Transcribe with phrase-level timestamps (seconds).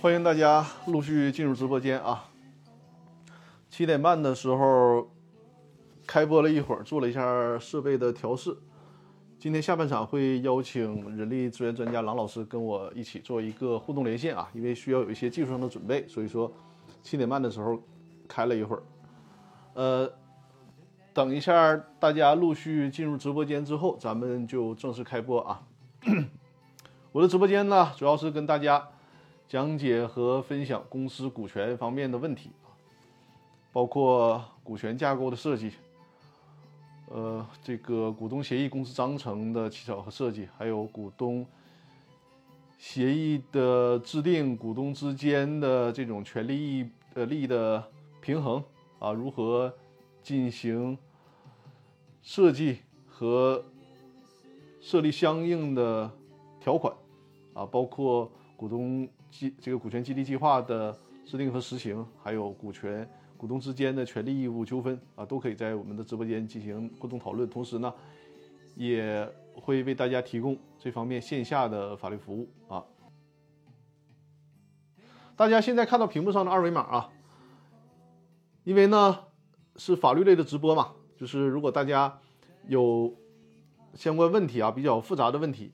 [0.00, 2.30] 欢迎大家陆续进入直播间啊！
[3.68, 5.10] 七点半的时候
[6.06, 8.56] 开播了一会儿，做了一下设备的调试。
[9.40, 16.52] 今天下半场会邀请人力资源专家郎老师跟我一起做一个互动连线啊，因为需要有一些技术上的准备，所以说
[17.02, 17.82] 七点半的时候
[18.28, 18.82] 开了一会儿。
[19.74, 20.12] 呃，
[21.12, 25.60] 等一下大家陆续进入直播间之后，咱们就正式开播啊！
[27.10, 28.90] 我的直播间呢，主要是跟大家。
[29.48, 32.68] 讲解和分享公司股权方面的问题啊
[33.72, 35.72] 包括股权架构的设计，
[37.08, 41.46] 呃，这个股东协议、公司章程的起草和设计，还有股东
[42.76, 47.82] 协议的制定，股东之间的这种权利益呃利益的
[48.20, 48.62] 平衡
[48.98, 49.72] 啊，如何
[50.22, 50.98] 进行
[52.22, 53.64] 设计和
[54.80, 56.10] 设立相应的
[56.60, 56.92] 条款
[57.54, 59.08] 啊，包括股东。
[59.30, 67.48] 计这个股权激励计划的制定和实行，还有股权股东之间的权利义务纠纷啊，都可以在我们的直播间进行互动讨论。
[67.48, 67.92] 同时呢，
[68.74, 72.84] 也会为大家提供这方面线下的法律服务啊。
[75.36, 77.12] 大家现在看到屏幕上的二维码啊，
[78.64, 79.20] 因为呢
[79.76, 82.18] 是法律类的直播嘛，就是如果大家
[82.66, 83.14] 有
[83.94, 85.72] 相关问题啊，比较复杂的问题。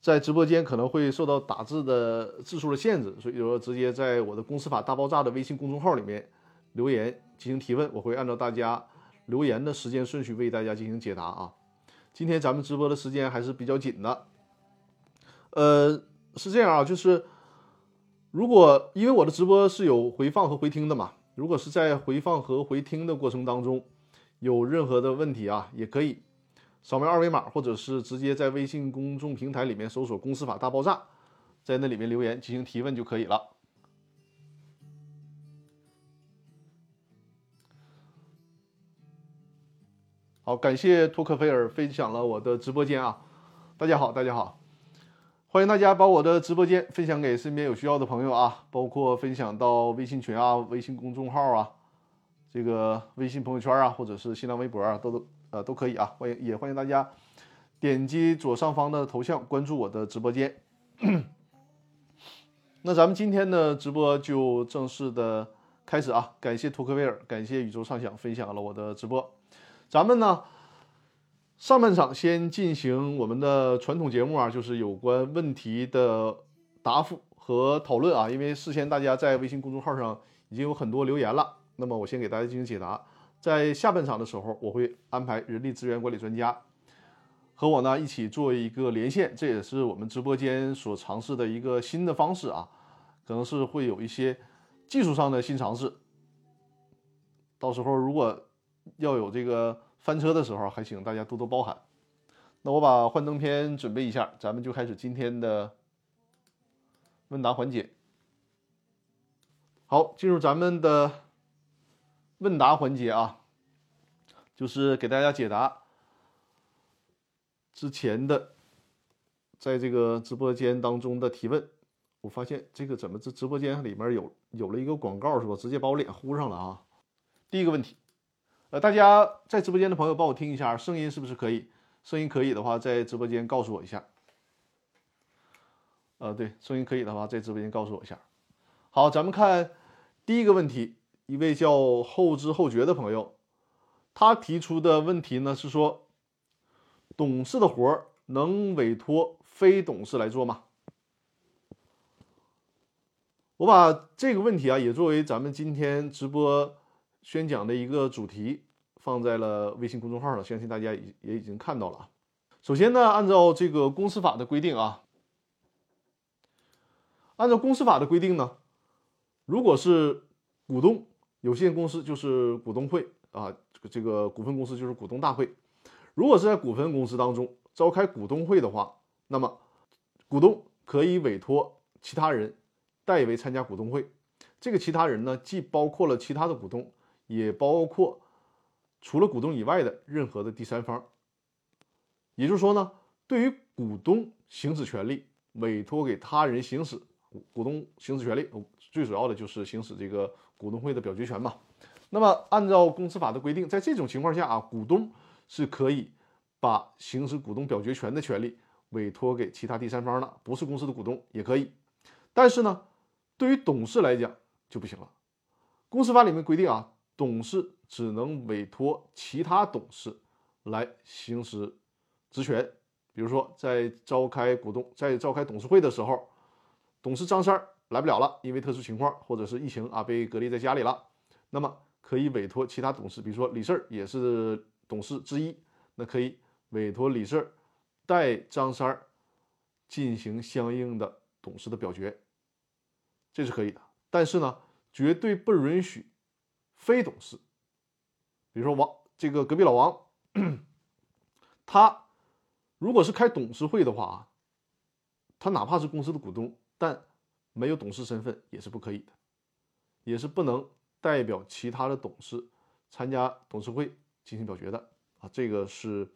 [0.00, 6.28] 在直播间可能会受到打字的字数的限制，所以说直接在我的公司法大爆炸的微信公众号里面
[6.74, 8.84] 留言进行提问，我会按照大家
[9.26, 11.52] 留言的时间顺序为大家进行解答啊。
[12.12, 14.26] 今天咱们直播的时间还是比较紧的，
[15.50, 16.00] 呃，
[16.36, 17.24] 是这样啊，就是
[18.30, 23.84] 如果因为我的直播是有回放和回听的嘛，如果是在回放和回听的过程当中
[24.38, 26.22] 有任何的问题啊，也可以。
[26.86, 31.02] 扫描二维码，或者是直接在微信公众平台里面搜索“公司法大爆炸”，
[31.64, 33.48] 在那里面留言进行提问就可以了。
[40.44, 43.20] 好，感谢托克菲尔分享了我的直播间啊！
[43.76, 44.60] 大家好，大家好，
[45.48, 51.68] 欢迎大家把我的直播间分享给身边有需要的朋友啊，包括分享到微信群啊、微信公众号啊、
[52.48, 55.26] 这个微信朋友圈啊，或者是新浪微博啊，都都。
[55.50, 57.10] 呃，都可以啊，欢迎也欢迎大家
[57.78, 60.56] 点击左上方的头像关注我的直播间。
[62.82, 65.48] 那咱们今天的直播就正式的
[65.84, 66.32] 开始啊！
[66.40, 69.34] 感谢托克维尔，感谢宇宙畅想分享了我的直播。
[69.88, 70.42] 咱们呢
[71.56, 76.36] 上半场先进行我们的传统节目啊，就是有关问题的
[76.82, 78.28] 答复和讨论啊。
[78.28, 83.04] 因为事先大家在微信公众号上已经有很多留言了，那么我先给大家进行解答。
[83.40, 86.62] 在下半场的时候，我会安排人力资源管理专家
[87.54, 92.68] 和我呢一起做一个连线，这也是我们直播间所尝试的一个新的方式啊，
[93.24, 94.36] 可能是会有一些
[94.88, 95.92] 技术上的新尝试。
[97.58, 98.48] 到时候如果
[98.96, 101.76] 要有这个翻车的时候，还请大家多多包涵。
[102.62, 105.76] 那我把幻灯片准备一下，咱们就开始今天的
[107.28, 107.90] 问答环节。
[109.86, 111.25] 好，进入咱们的。
[112.38, 113.40] 问答环节啊，
[114.54, 115.82] 就是给大家解答
[117.72, 118.52] 之前的
[119.58, 121.68] 在这个直播间当中的提问。
[122.20, 125.54] 我发现这个怎么这直播间里面有有了一个广告是吧？
[125.54, 126.82] 直接把我脸糊上了啊！
[127.48, 127.96] 第一个问题，
[128.70, 131.70] 呃，大家在直播间的朋友帮我听一下，声音是不是可以？
[132.02, 134.04] 声音可以的话，在直播间告诉我一下。
[136.18, 138.18] 呃，对，声音可以的话，在直播间告诉我一下。
[138.90, 139.70] 好，咱们看
[140.24, 140.96] 第一个问题。
[141.26, 143.34] 一位叫后知后觉的朋友，
[144.14, 146.06] 他提出的问题呢是说，
[147.16, 150.62] 董事的活儿能委托非董事来做吗？
[153.56, 156.76] 我把这个问题啊也作为咱们今天直播
[157.22, 158.62] 宣讲的一个主题
[158.96, 162.08] 放在了微信公众号上，相信大家已也已经看到了。
[162.62, 165.02] 首先呢，按照这个公司法的规定啊，
[167.34, 168.58] 按照公司法的规定呢，
[169.44, 170.28] 如果是
[170.68, 171.04] 股东。
[171.42, 175.54] 有限公司就是股东会啊，这个这个股份公司就是股东大会。
[176.14, 178.96] 如果是在股份公司当中召开股东会的话，
[179.28, 179.58] 那么
[180.26, 182.56] 股东可以委托其他人
[183.04, 184.10] 代为参加股东会。
[184.58, 186.90] 这个其他人呢，既包括了其他的股东，
[187.26, 188.20] 也包括
[189.00, 191.04] 除了股东以外的任何的第三方。
[192.34, 192.90] 也就是说呢，
[193.26, 196.98] 对于股东行使权利，委托给他人行使
[197.52, 198.48] 股东行使权利，
[198.90, 200.34] 最主要的就是行使这个。
[200.56, 201.54] 股东会的表决权嘛，
[202.10, 205.10] 那么按照公司法的规定，在这种情况下啊，股东
[205.48, 206.10] 是可以
[206.60, 208.58] 把行使股东表决权的权利
[208.90, 211.72] 委托给其他第三方的，不是公司的股东也可以。
[212.32, 212.82] 但是呢，
[213.36, 214.34] 对于董事来讲
[214.68, 215.10] 就不行了。
[215.88, 220.16] 公司法里面规定啊，董事只能委托其他董事
[220.64, 221.74] 来行使
[222.30, 222.68] 职权。
[223.12, 226.28] 比如说，在召开股东在召开董事会的时候，
[227.00, 227.58] 董事张三
[227.88, 231.06] 来不了了，因为特殊情况或者是疫情啊，被隔离在家里了，
[231.50, 235.56] 那么可以委托其他董事，比如说李四儿也是董事之一，
[235.94, 236.38] 那可以
[236.70, 237.52] 委托李四儿
[238.04, 239.06] 代张三儿
[239.88, 242.18] 进行相应的董事的表决。
[243.32, 243.80] 这是可以的，
[244.10, 244.58] 但是呢，
[244.92, 246.10] 绝对不允许
[246.74, 247.36] 非董事。
[248.52, 250.00] 比如说王这个隔壁老王，
[251.66, 252.04] 他
[252.78, 254.28] 如果是开董事会的话啊，
[255.38, 257.04] 他哪怕是公司的股东，但
[257.56, 259.12] 没有董事身份也是不可以的，
[260.04, 260.64] 也是不能
[261.00, 262.44] 代表其他的董事
[262.90, 263.90] 参加董事会
[264.24, 265.30] 进行表决的啊。
[265.32, 266.06] 这个是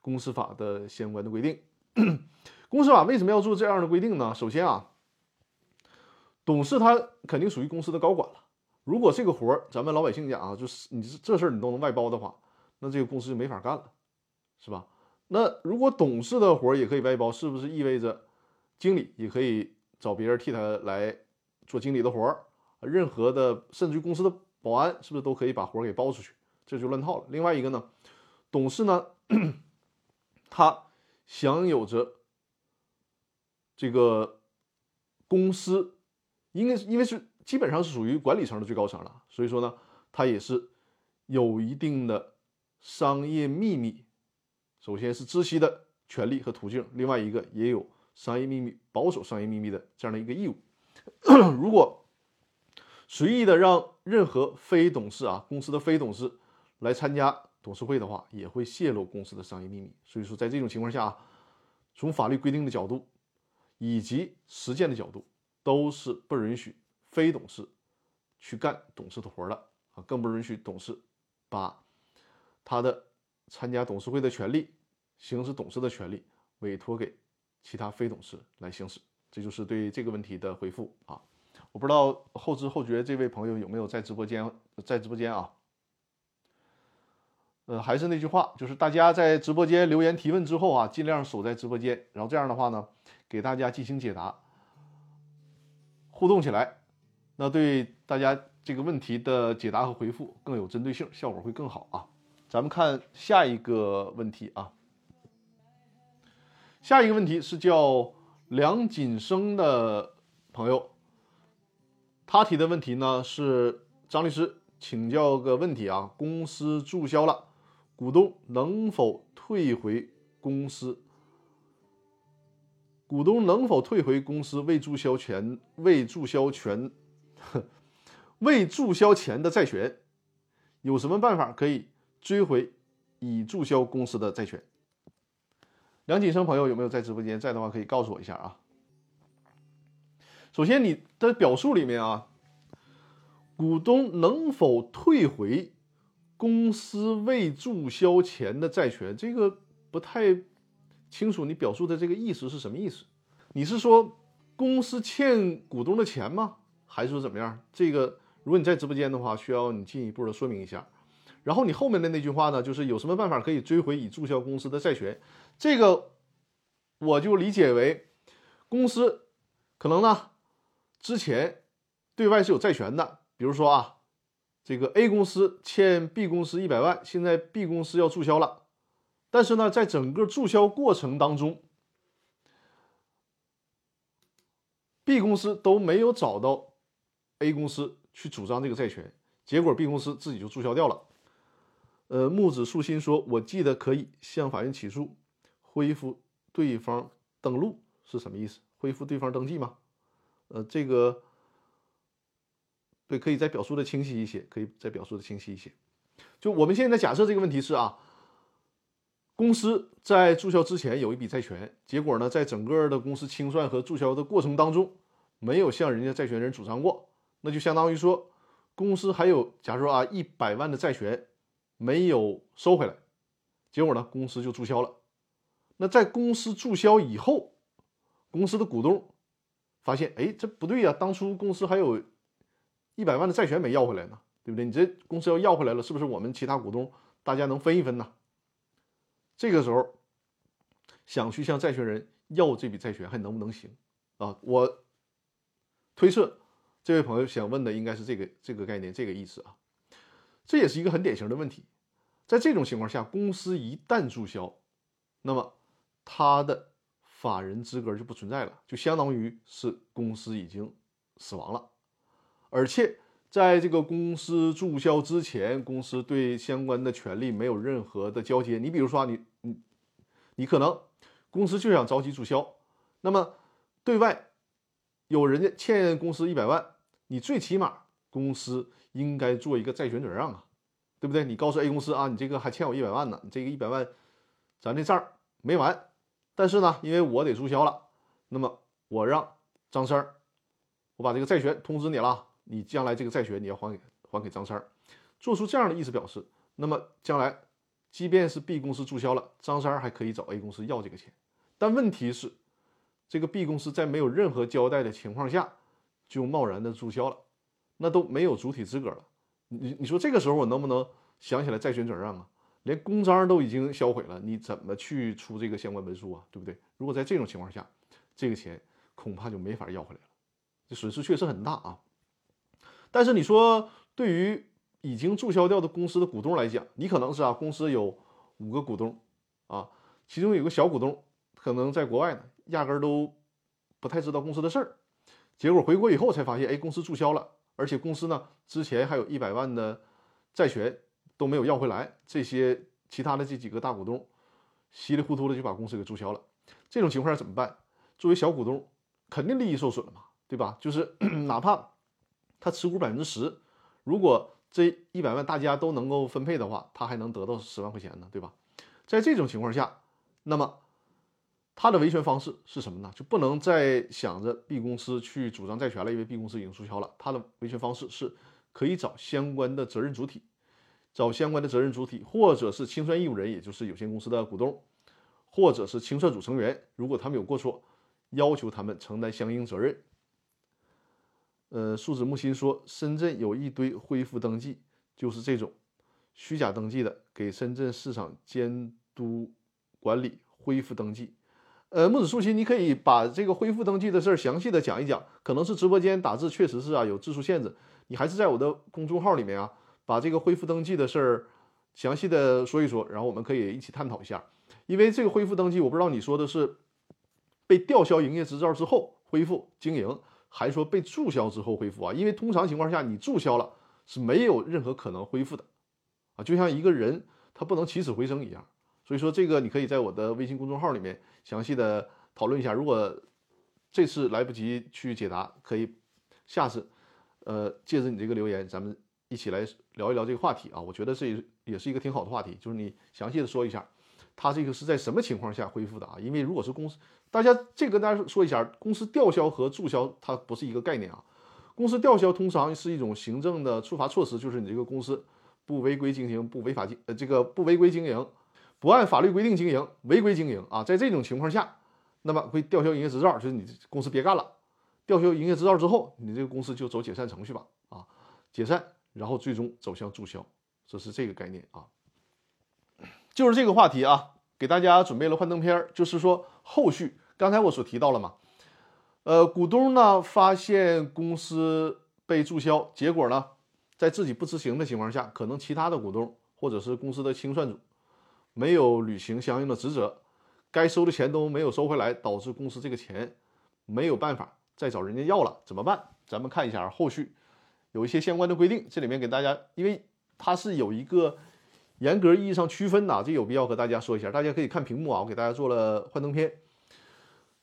[0.00, 1.58] 公司法的相关的规定。
[2.70, 4.32] 公司法为什么要做这样的规定呢？
[4.34, 4.90] 首先啊。
[6.44, 8.44] 董事他肯定属于公司的高管了。
[8.84, 12.34] 如果这个活儿咱们老百姓讲啊，就是你这事儿你都能外包的话，
[12.80, 13.90] 那这个公司就没法干了，
[14.60, 14.86] 是吧？
[15.28, 18.26] 那如果董事的活儿也可以外包，是不是意味着
[18.78, 21.16] 经理也可以找别人替他来
[21.66, 22.44] 做经理的活儿？
[22.80, 26.34] 任何的甚至于公司的保安是不是都可以把活儿给包出去？
[26.66, 27.26] 这就乱套了。
[27.30, 27.90] 另外一个呢，
[28.50, 29.06] 董事呢，
[30.50, 30.84] 他
[31.26, 32.16] 享有着
[33.76, 34.40] 这个
[35.28, 35.92] 公司。
[36.52, 39.74] 应该是因为是基本上是属于管理层的最高层了，所以说呢，
[40.12, 40.70] 他也是
[41.26, 42.36] 有一定的
[42.78, 44.04] 商业秘密，
[44.78, 50.56] 首先是知悉的权利和途径，另外一个也有商业秘密保守商业秘密的这样的一个义务。
[51.58, 52.06] 如果
[53.08, 56.38] 随意的让任何非董事啊公司的非董事
[56.78, 59.92] 来参加董事会的话，也会泄露公司的商业秘密。
[60.04, 61.18] 所以说，在这种情况下啊，
[61.96, 63.08] 从法律规定的角度
[63.78, 65.26] 以及实践的角度。
[65.64, 66.76] 都是不允许
[67.06, 67.66] 非董事
[68.38, 69.54] 去干董事的活的
[69.94, 70.94] 啊，更不允许董事
[71.48, 71.82] 把
[72.62, 73.06] 他的
[73.48, 74.74] 参加董事会的权利、
[75.16, 76.22] 行使董事的权利
[76.58, 77.16] 委托给
[77.64, 79.00] 其他非董事来行使。
[79.32, 81.20] 这就是对这个问题的回复啊。
[81.72, 84.48] 我不知道后知后觉这位朋友有没有在直播间，
[84.84, 85.50] 在直播间啊？
[87.66, 92.86] 呃，还是那句话，就是大家在直播间留言提问之后啊，尽量守在直播间，然后这样的话呢，
[93.28, 94.38] 给大家进行解答。
[96.10, 96.76] 互动起来，
[97.36, 102.06] 那对大家这个问题的解答和回复更有针对性，效果会更好啊！
[102.48, 104.72] 咱们看下一个问题啊，
[106.84, 108.12] 下一个问题是叫
[108.48, 110.16] 梁锦生的
[110.52, 110.90] 朋友，
[112.26, 117.46] 他提的问题呢是张律师请教个问题啊，公司注销了，
[117.96, 120.10] 股东能否退回
[120.42, 121.00] 公司？
[123.06, 126.90] 股东能否退回公司未注销权、 未注销权、
[128.40, 130.00] 未注销前的债权？
[130.82, 131.88] 有什么办法可以
[132.20, 132.74] 追回
[133.20, 134.62] 已注销公司的债权？
[136.06, 137.38] 梁锦生朋友有没有在直播间？
[137.38, 138.56] 在的话可以告诉我一下啊。
[140.52, 142.26] 首先，你的表述里面啊，
[143.56, 145.72] 股东能否退回
[146.36, 149.16] 公司未注销前的债权？
[149.16, 149.58] 这个
[149.90, 150.42] 不太。
[151.10, 153.04] 清楚你表述的这个意思是什么意思？
[153.52, 154.18] 你是说
[154.56, 156.56] 公司欠股东的钱吗？
[156.86, 157.60] 还是说怎么样？
[157.72, 160.84] 这个如果你在直播间的话，需要你进一步的说明一下。
[161.44, 165.16] 然后你后面的那句话呢，就是有什么办法可以追回已注销公司的债权？
[165.58, 166.12] 这个
[166.98, 168.08] 我就理解为
[168.68, 169.26] 公司
[169.78, 170.30] 可能呢
[171.00, 171.62] 之前
[172.14, 173.96] 对外是有债权的，比如说啊，
[174.62, 178.62] 这个 A 公司欠 B 公司一百万，现在 B 公司要注销了。
[179.30, 181.60] 但是呢，在整个注销过程当中
[185.04, 186.74] ，B 公司都没有找到
[187.40, 189.12] A 公司去主张这个债权，
[189.44, 191.02] 结果 B 公司自己就注销掉了。
[192.06, 195.16] 呃，木子树心说：“我记得可以向法院起诉，
[195.74, 198.60] 恢复对方登录是什么意思？
[198.78, 199.76] 恢复对方登记吗？
[200.48, 201.20] 呃，这个
[203.08, 205.72] 对，可以再表述的清晰一些，可以再表述的清晰一些。
[206.40, 207.98] 就我们现在假设这个问题是啊。”
[209.36, 214.92] 公司在注销之前有一笔债权，结果呢，在整个的公司清算和注销的过程当中，
[215.40, 217.08] 没有向人家债权人主张过，
[217.40, 218.30] 那就相当于说，
[218.76, 221.26] 公司还有，假如说啊，一百万的债权
[221.78, 222.94] 没有收回来，
[223.72, 224.94] 结果呢，公司就注销了。
[225.76, 227.52] 那在公司注销以后，
[228.30, 229.14] 公司的股东
[229.82, 232.02] 发现，哎，这不对呀，当初公司还有
[232.94, 234.64] 一百万的债权没要回来呢，对不对？
[234.64, 238.12] 你这公司要要回来了，是不是我们其他股东大家能分一分呢？
[239.36, 239.96] 这个时候，
[241.06, 243.76] 想去向债权人要这笔债权还能不能行
[244.18, 244.38] 啊？
[244.42, 244.84] 我
[245.96, 246.38] 推测，
[246.82, 249.56] 这位朋友想问的应该是这个这个概念，这个意思啊。
[250.46, 251.64] 这也是一个很典型的问题。
[252.26, 254.54] 在这种情况下，公司一旦注销，
[255.22, 255.54] 那么
[256.04, 256.68] 他的
[257.04, 260.74] 法人资格就不存在了，就相当于是公司已经
[261.16, 261.70] 死亡了。
[262.50, 262.98] 而且
[263.30, 268.58] 在这个公司注销之前，公司对相关的权利没有任何的交接。
[268.58, 269.60] 你比如说，你你
[270.36, 270.80] 你可能
[271.30, 272.54] 公司就想着急注销，
[273.00, 273.34] 那么
[273.82, 274.28] 对外
[275.08, 276.64] 有人家欠公司一百万，
[277.08, 280.44] 你最起码公司应该做一个债权转让啊。
[281.00, 281.22] 对不对？
[281.22, 283.86] 你告诉 A 公司啊，你这个还欠我一百万呢，你这个一百万，
[284.58, 285.06] 咱这账
[285.42, 285.90] 没完。
[286.34, 287.82] 但是呢，因为我得注销了，
[288.28, 289.36] 那么我让
[289.70, 290.14] 张三儿，
[290.96, 294.68] 我把这个债权通知你了，你将来这个债权你要还给还给张三儿，
[295.18, 296.24] 做出这样的意思表示。
[296.56, 297.36] 那么将来，
[297.90, 301.12] 即便是 B 公司注销了，张三儿还可以找 A 公司要这个钱。
[301.58, 302.32] 但问题是，
[303.08, 305.52] 这个 B 公司在没有任何交代的情况下
[306.08, 307.16] 就贸然的注销了，
[307.78, 309.04] 那都没有主体资格了。
[309.48, 310.86] 你你说这个时候我能不能
[311.18, 312.26] 想起来债权转让啊？
[312.64, 316.24] 连公章都已经销毁了，你怎么去出这个相关文书啊？
[316.30, 316.58] 对不对？
[316.76, 317.66] 如果在这种情况下，
[318.16, 318.60] 这个钱
[318.94, 320.06] 恐怕就没法要回来了，
[320.66, 321.78] 这损失确实很大啊。
[322.90, 324.46] 但是你说对于
[324.80, 327.96] 已经注销掉的公司的股东来讲，你可能是啊，公司有
[328.38, 328.98] 五个股东
[329.46, 329.68] 啊，
[330.06, 331.04] 其中有个小股东
[331.34, 333.14] 可能在国外呢，压根都
[333.80, 334.76] 不太知道公司的事儿，
[335.36, 337.28] 结果回国以后才发现，哎，公司注销了。
[337.56, 339.80] 而且公司呢，之前还有一百万的
[340.32, 340.76] 债权
[341.16, 344.06] 都没有要回来，这些其他的这几个大股东
[344.70, 346.20] 稀里糊涂的就把公司给注销了。
[346.68, 347.56] 这种情况下怎么办？
[347.98, 348.68] 作为小股东，
[349.08, 350.56] 肯定利益受损了嘛，对吧？
[350.60, 351.70] 就是 哪怕
[352.40, 353.38] 他持股百分之十，
[353.84, 358.32] 如果这一百万大家都能够分配的话，他还能得到十万块钱呢，对吧？
[358.86, 359.80] 在这种情况下，
[360.24, 360.60] 那么。
[361.56, 362.90] 他的维权方式是什么呢？
[362.96, 366.90] 就不能再想着 B 公司去主张债权了，因为 B 公司已经注销了。
[366.98, 368.12] 他的维权方式是
[368.52, 370.20] 可以找相关的责任主体，
[370.94, 374.62] 找相关的责任主体，或者是清算义务人，也就是有限公司的股东，
[375.26, 377.62] 或者是清算组成员，如果他们有过错，
[378.10, 379.76] 要求他们承担相应责任。
[381.48, 384.60] 呃，树子木心说，深圳有一堆恢复登记，
[384.96, 385.52] 就是这种
[386.14, 389.32] 虚假登记的，给深圳市场监督
[389.80, 391.14] 管理恢复登记。
[391.70, 395.04] 呃，木子树心，你可以把这个恢复登记的事儿详细的讲一讲。
[395.24, 397.52] 可能是直播间打字确实是啊有字数限制，
[397.88, 399.52] 你还是在我的公众号里面啊，
[399.86, 401.26] 把这个恢复登记的事儿
[401.74, 404.24] 详细的说一说，然后我们可以一起探讨一下。
[404.66, 406.56] 因为这个恢复登记，我不知道你说的是
[407.46, 409.98] 被吊销营业执照之后恢复经营，
[410.28, 411.92] 还说被注销之后恢复啊？
[411.92, 413.52] 因为通常情况下，你注销了
[413.86, 415.44] 是没有任何可能恢复的
[416.16, 418.46] 啊，就像一个人他不能起死回生一样。
[418.84, 422.52] 所以说这个你可以在我的微信公众号里面详细的讨论一下。
[422.52, 422.94] 如果
[423.72, 425.74] 这次来不及去解答，可以
[426.26, 426.68] 下次，
[427.24, 428.76] 呃，借着你这个留言，咱们
[429.14, 430.60] 一起来聊一聊这个话题啊。
[430.60, 433.64] 我觉得这也是一个挺好的话题，就是你详细的说一下，
[434.16, 435.96] 他这个是在什么情况下恢复的啊？
[435.98, 436.76] 因为如果是公司，
[437.10, 441.02] 大家这个大家说一下，公司吊销和注销它不是一个概念啊。
[441.54, 445.04] 公司吊销通常是一种行政的处罚措施，就是你这个公司
[445.46, 448.06] 不违规经营，不违法经呃这个不违规经营。
[448.60, 451.58] 不按法律规定经营，违规经营啊，在这种情况下，
[452.00, 454.26] 那么会吊销营业执照，就是你公司别干了。
[454.86, 457.84] 吊销营业执照之后，你这个公司就走解散程序吧，啊，
[458.32, 460.24] 解散，然后最终走向注销，
[460.66, 461.66] 这是这个概念啊。
[463.12, 468.14] 就是这个话题啊，给大家准备了幻灯片儿就是说后续刚才我所提到了嘛，
[469.02, 473.26] 呃，股东呢发现公司被注销，结果呢，
[473.76, 477.60] 在自己不知情的情况下，可能其他的股东或者是公司的清算组。
[478.36, 480.02] 没有履行相应的职责，
[480.50, 483.16] 该收的钱都没有收回来，导致公司这个钱
[483.64, 485.80] 没有办法再找人家要了，怎么办？
[486.04, 487.14] 咱们看一下后续
[487.74, 489.84] 有一些相关的规定，这里面给大家，因为
[490.16, 491.18] 它是有一个
[491.78, 494.12] 严格意义上区分的，这有必要和大家说一下。
[494.12, 496.32] 大家可以看屏幕啊，我给大家做了幻灯片。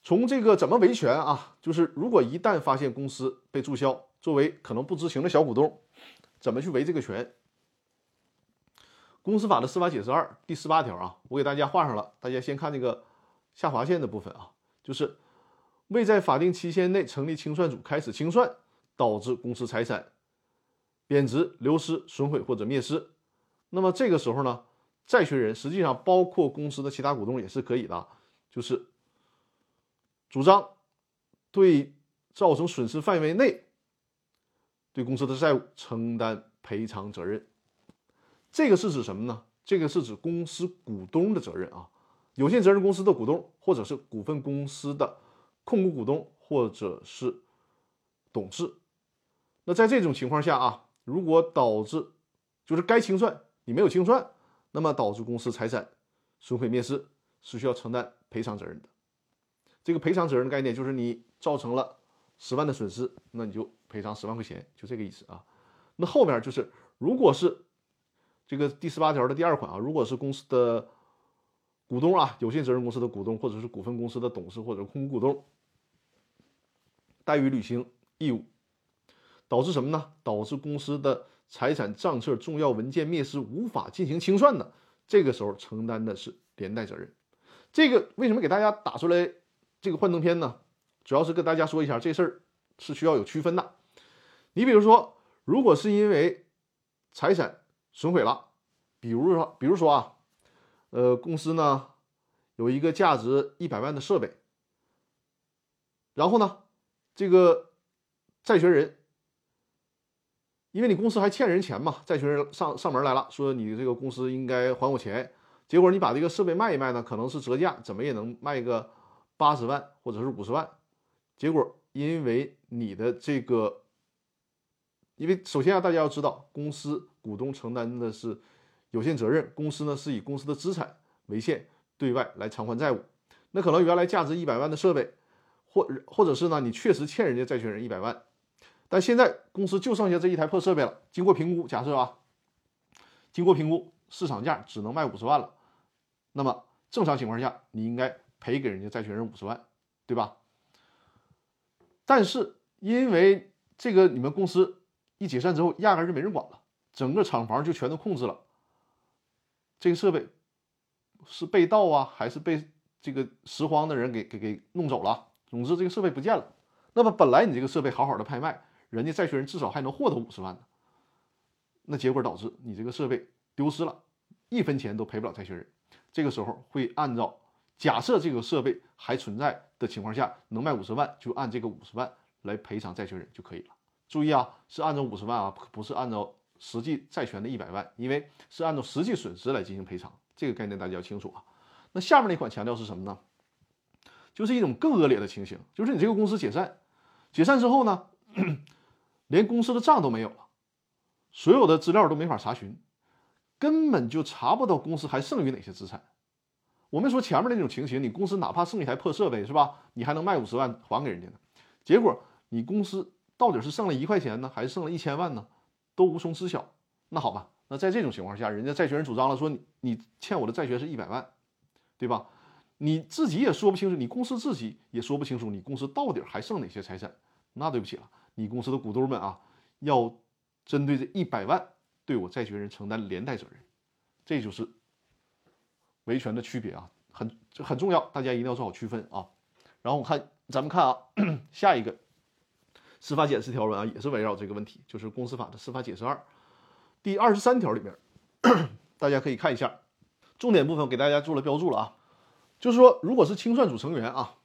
[0.02, 5.78] 从这个怎么维权啊，就是如果一旦发现公司被注销，作为可能不知情的小股东，
[6.40, 7.34] 怎么去维这个权？
[9.20, 12.14] 公司法的司法解释二第十八条啊，我给大家画上了。
[12.20, 13.04] 大家先看这个
[13.54, 14.50] 下划线的部分啊，
[14.82, 15.18] 就是
[15.88, 18.50] 未在法定期限内成立清算组开始清算，
[18.96, 20.10] 导致公司财产
[21.12, 23.10] 贬值、流失、损毁或者灭失。
[23.68, 24.64] 那么这个时候呢，
[25.04, 28.08] 债权人实际上包括公司的其他股东也是可以的，
[28.50, 28.86] 就是
[30.30, 30.66] 主张
[31.50, 31.94] 对
[32.32, 33.64] 造成损失范围内
[34.94, 37.46] 对公司的债务承担赔偿责任。
[38.50, 39.44] 这个是指什么呢？
[39.66, 41.90] 这个是指公司股东的责任啊，
[42.36, 45.18] 有限责任公司的股东，或者是股份公司的
[45.64, 47.42] 控股股东，或者是
[48.32, 48.76] 董事。
[49.64, 52.06] 那在这种情况下啊，如果导致
[52.64, 54.30] 就是该清算你没有清算，
[54.70, 55.88] 那么导致公司财产
[56.38, 57.04] 损毁灭失，
[57.40, 58.88] 是需要承担赔偿责任的。
[59.84, 61.96] 这个赔偿责任的概念就是你造成了
[62.38, 65.44] 十万的损失，那你就赔偿十万块钱，就这个意思啊。
[65.96, 67.64] 那后面就是，如果是
[68.46, 70.88] 这个第十八条的第二款啊，如果是公司的
[71.86, 75.44] 股东啊，有限责任公司的股东，或者是股份公司的董事或者控股股东，
[77.24, 78.44] 怠于履行义务，
[79.52, 80.14] 导致什么呢？
[80.22, 84.72] 导致公司的财产账册重要文件灭失，无法进行清算的，
[85.06, 87.14] 这个时候承担的是连带责任。
[87.70, 89.30] 这个为什么给大家打出来
[89.82, 90.62] 这个幻灯片呢？
[91.04, 92.40] 主要是跟大家说一下，这事儿
[92.78, 93.74] 是需要有区分的。
[94.54, 96.46] 你比如说，如果是因为
[97.12, 97.60] 财产
[97.92, 98.46] 损毁了，
[99.00, 100.14] 比如说，比如说啊，
[100.88, 101.88] 呃，公司呢
[102.56, 104.32] 有一个价值一百万的设备，
[106.14, 106.60] 然后呢，
[107.14, 107.72] 这个
[108.42, 108.96] 债权人，
[110.72, 115.32] 因为你公司还欠人钱嘛，债权人上上门来了，说你这个公司应该还我钱，
[115.68, 118.90] 结果你把这个设备卖一卖呢，可能是折价，怎么也能卖个
[119.36, 120.68] 八十万或者是五十万，
[121.36, 123.78] 结果因为你的这个。
[125.16, 128.40] 因为首先啊，大家要知道，公司股东承担的是
[128.90, 131.64] 有限责任，公司呢是以公司的资产为限，
[131.96, 132.98] 对外来偿还债务。
[133.52, 135.12] 那可能原来价值一百万的设备，
[135.66, 138.22] 或或者是呢，你确实欠人家债权人一百万，
[138.92, 141.00] 但现在公司就剩下这一台破设备了。
[141.10, 142.18] 经过评估，假设啊，
[143.32, 145.54] 经过评估，市场价只能卖五十万了。
[146.32, 149.64] 那么正常情况下，你应该赔给人家债权人五十万，
[150.04, 150.36] 对吧？
[152.04, 154.78] 但是因为这个你们公司。
[155.16, 156.58] 一解散之后，压根就没人管了，
[156.92, 158.40] 整个厂房就全都控制了。
[159.78, 160.26] 这个设备
[161.24, 162.68] 是被盗啊，还是被
[163.00, 165.28] 这个拾荒的人给给给弄走了？
[165.46, 166.52] 总之，这个设备不见了。
[166.94, 170.60] 那么本来你这个设备好好的拍卖，人家债权人至少还能获得五十万呢。
[171.86, 174.02] 那结果导致你这个设备丢失了，
[174.50, 175.66] 一分钱都赔不了债权人。
[176.12, 177.34] 这个时候会按照
[177.78, 183.74] 假设这个设备还存在的情况下，能卖五十万，就按这个五十万来赔偿债权人就可以了。
[184.08, 191.42] 注意啊，是按照五十万啊，不是按照实际债权的一百万，因为是按照实际损失来进行赔偿，这个概念大家要清楚啊。
[191.92, 193.18] 那下面那款强调是什么呢？
[194.34, 196.78] 就是一种更恶劣的情形，就是你这个公司解散，
[197.32, 198.06] 解散之后呢，
[199.32, 200.36] 连公司的账都没有了，
[201.32, 202.76] 所有的资料都没法查询，
[203.58, 206.02] 根本就查不到公司还剩余哪些资产。
[206.90, 209.80] 我们说前面那种情形，你公司哪怕剩一台破设备是吧？
[209.94, 211.34] 你还能卖五十万还给人家呢？
[211.82, 213.12] 结果你公司。
[213.34, 215.44] 到底是剩了一块钱呢，还是剩了一千万呢？
[215.96, 216.64] 都无从知晓。
[217.08, 221.26] 那好吧，那在这种情况下，人家债权人主张了，说你你欠我的债权是一百万，
[221.98, 222.24] 对吧？
[222.78, 227.12] 你自己也说不清楚，你公司自己也说不清楚，你公司到底还剩哪些财产？
[227.54, 229.40] 那对不起了，你公司的股东们啊，
[229.80, 230.14] 要
[230.64, 231.68] 针对这一百万
[232.04, 233.60] 对我债权人承担连带责任。
[234.24, 234.68] 这就是
[236.04, 239.26] 维权的区别啊，很很重要，大家一定要做好区分啊。
[239.82, 240.96] 然后我看咱们看啊，
[241.50, 241.96] 下一个。
[243.04, 246.24] 司法解释条文啊，也是围绕这个问题，就是公司法的司法解释二
[247.02, 247.92] 第二十三条里面，
[248.96, 249.80] 大家可以看一下，
[250.38, 251.96] 重点部分给大家做了标注了啊，
[252.60, 254.36] 就是说，如果是清算组成员啊，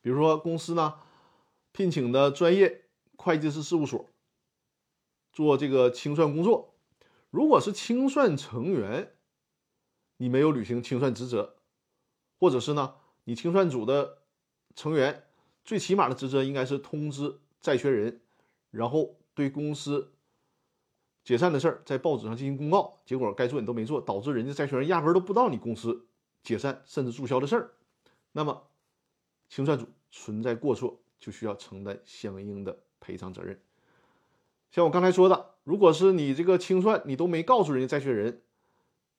[0.00, 0.94] 比如说公司呢
[1.70, 2.81] 聘请的专业
[3.22, 4.10] 会计师事务所
[5.32, 6.74] 做这个清算工作，
[7.30, 9.14] 如果是清算成员，
[10.16, 11.56] 你没有履行清算职责，
[12.40, 14.22] 或者是呢，你清算组的
[14.74, 15.24] 成员
[15.64, 17.38] 最起码的职责应该是通知。
[17.60, 18.20] 债权人，
[18.72, 20.14] 然后对公司
[21.22, 26.08] 解散的事儿在报纸上进行公告，结果该做你都没做，导致人家债权人压根都不知道你公司
[26.42, 27.70] 解散甚至注销的事儿，
[28.32, 28.68] 那么
[29.48, 33.60] 清算组存在过错，就需要承担相应的赔偿责任。
[34.70, 38.40] 像我刚才说的，如果是你这个清算你都没告诉人家债权人，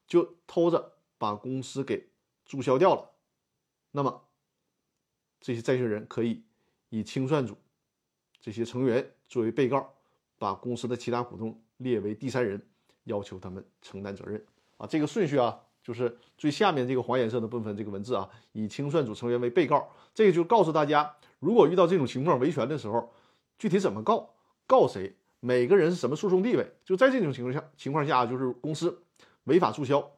[0.07, 2.07] 就偷着把公司给
[2.45, 3.11] 注销掉了，
[3.91, 4.23] 那么
[5.39, 6.43] 这些债权人可以
[6.89, 7.55] 以清算组。
[8.41, 9.93] 这些成员作为被告，
[10.37, 12.61] 把公司的其他股东列为第三人，
[13.03, 14.43] 要求他们承担责任
[14.77, 14.87] 啊。
[14.87, 23.13] 这个顺序啊，就是最下面这个黄颜色的部分，这个文字啊，以清算组成员为被告，这个就告诉大家，如果遇到这种情况维权的时候，
[23.57, 24.33] 具体怎么告，
[24.67, 26.73] 告谁，每个人是什么诉讼地位。
[26.83, 29.03] 就在这种情况下，情况下就是公司
[29.45, 30.11] 违法注销，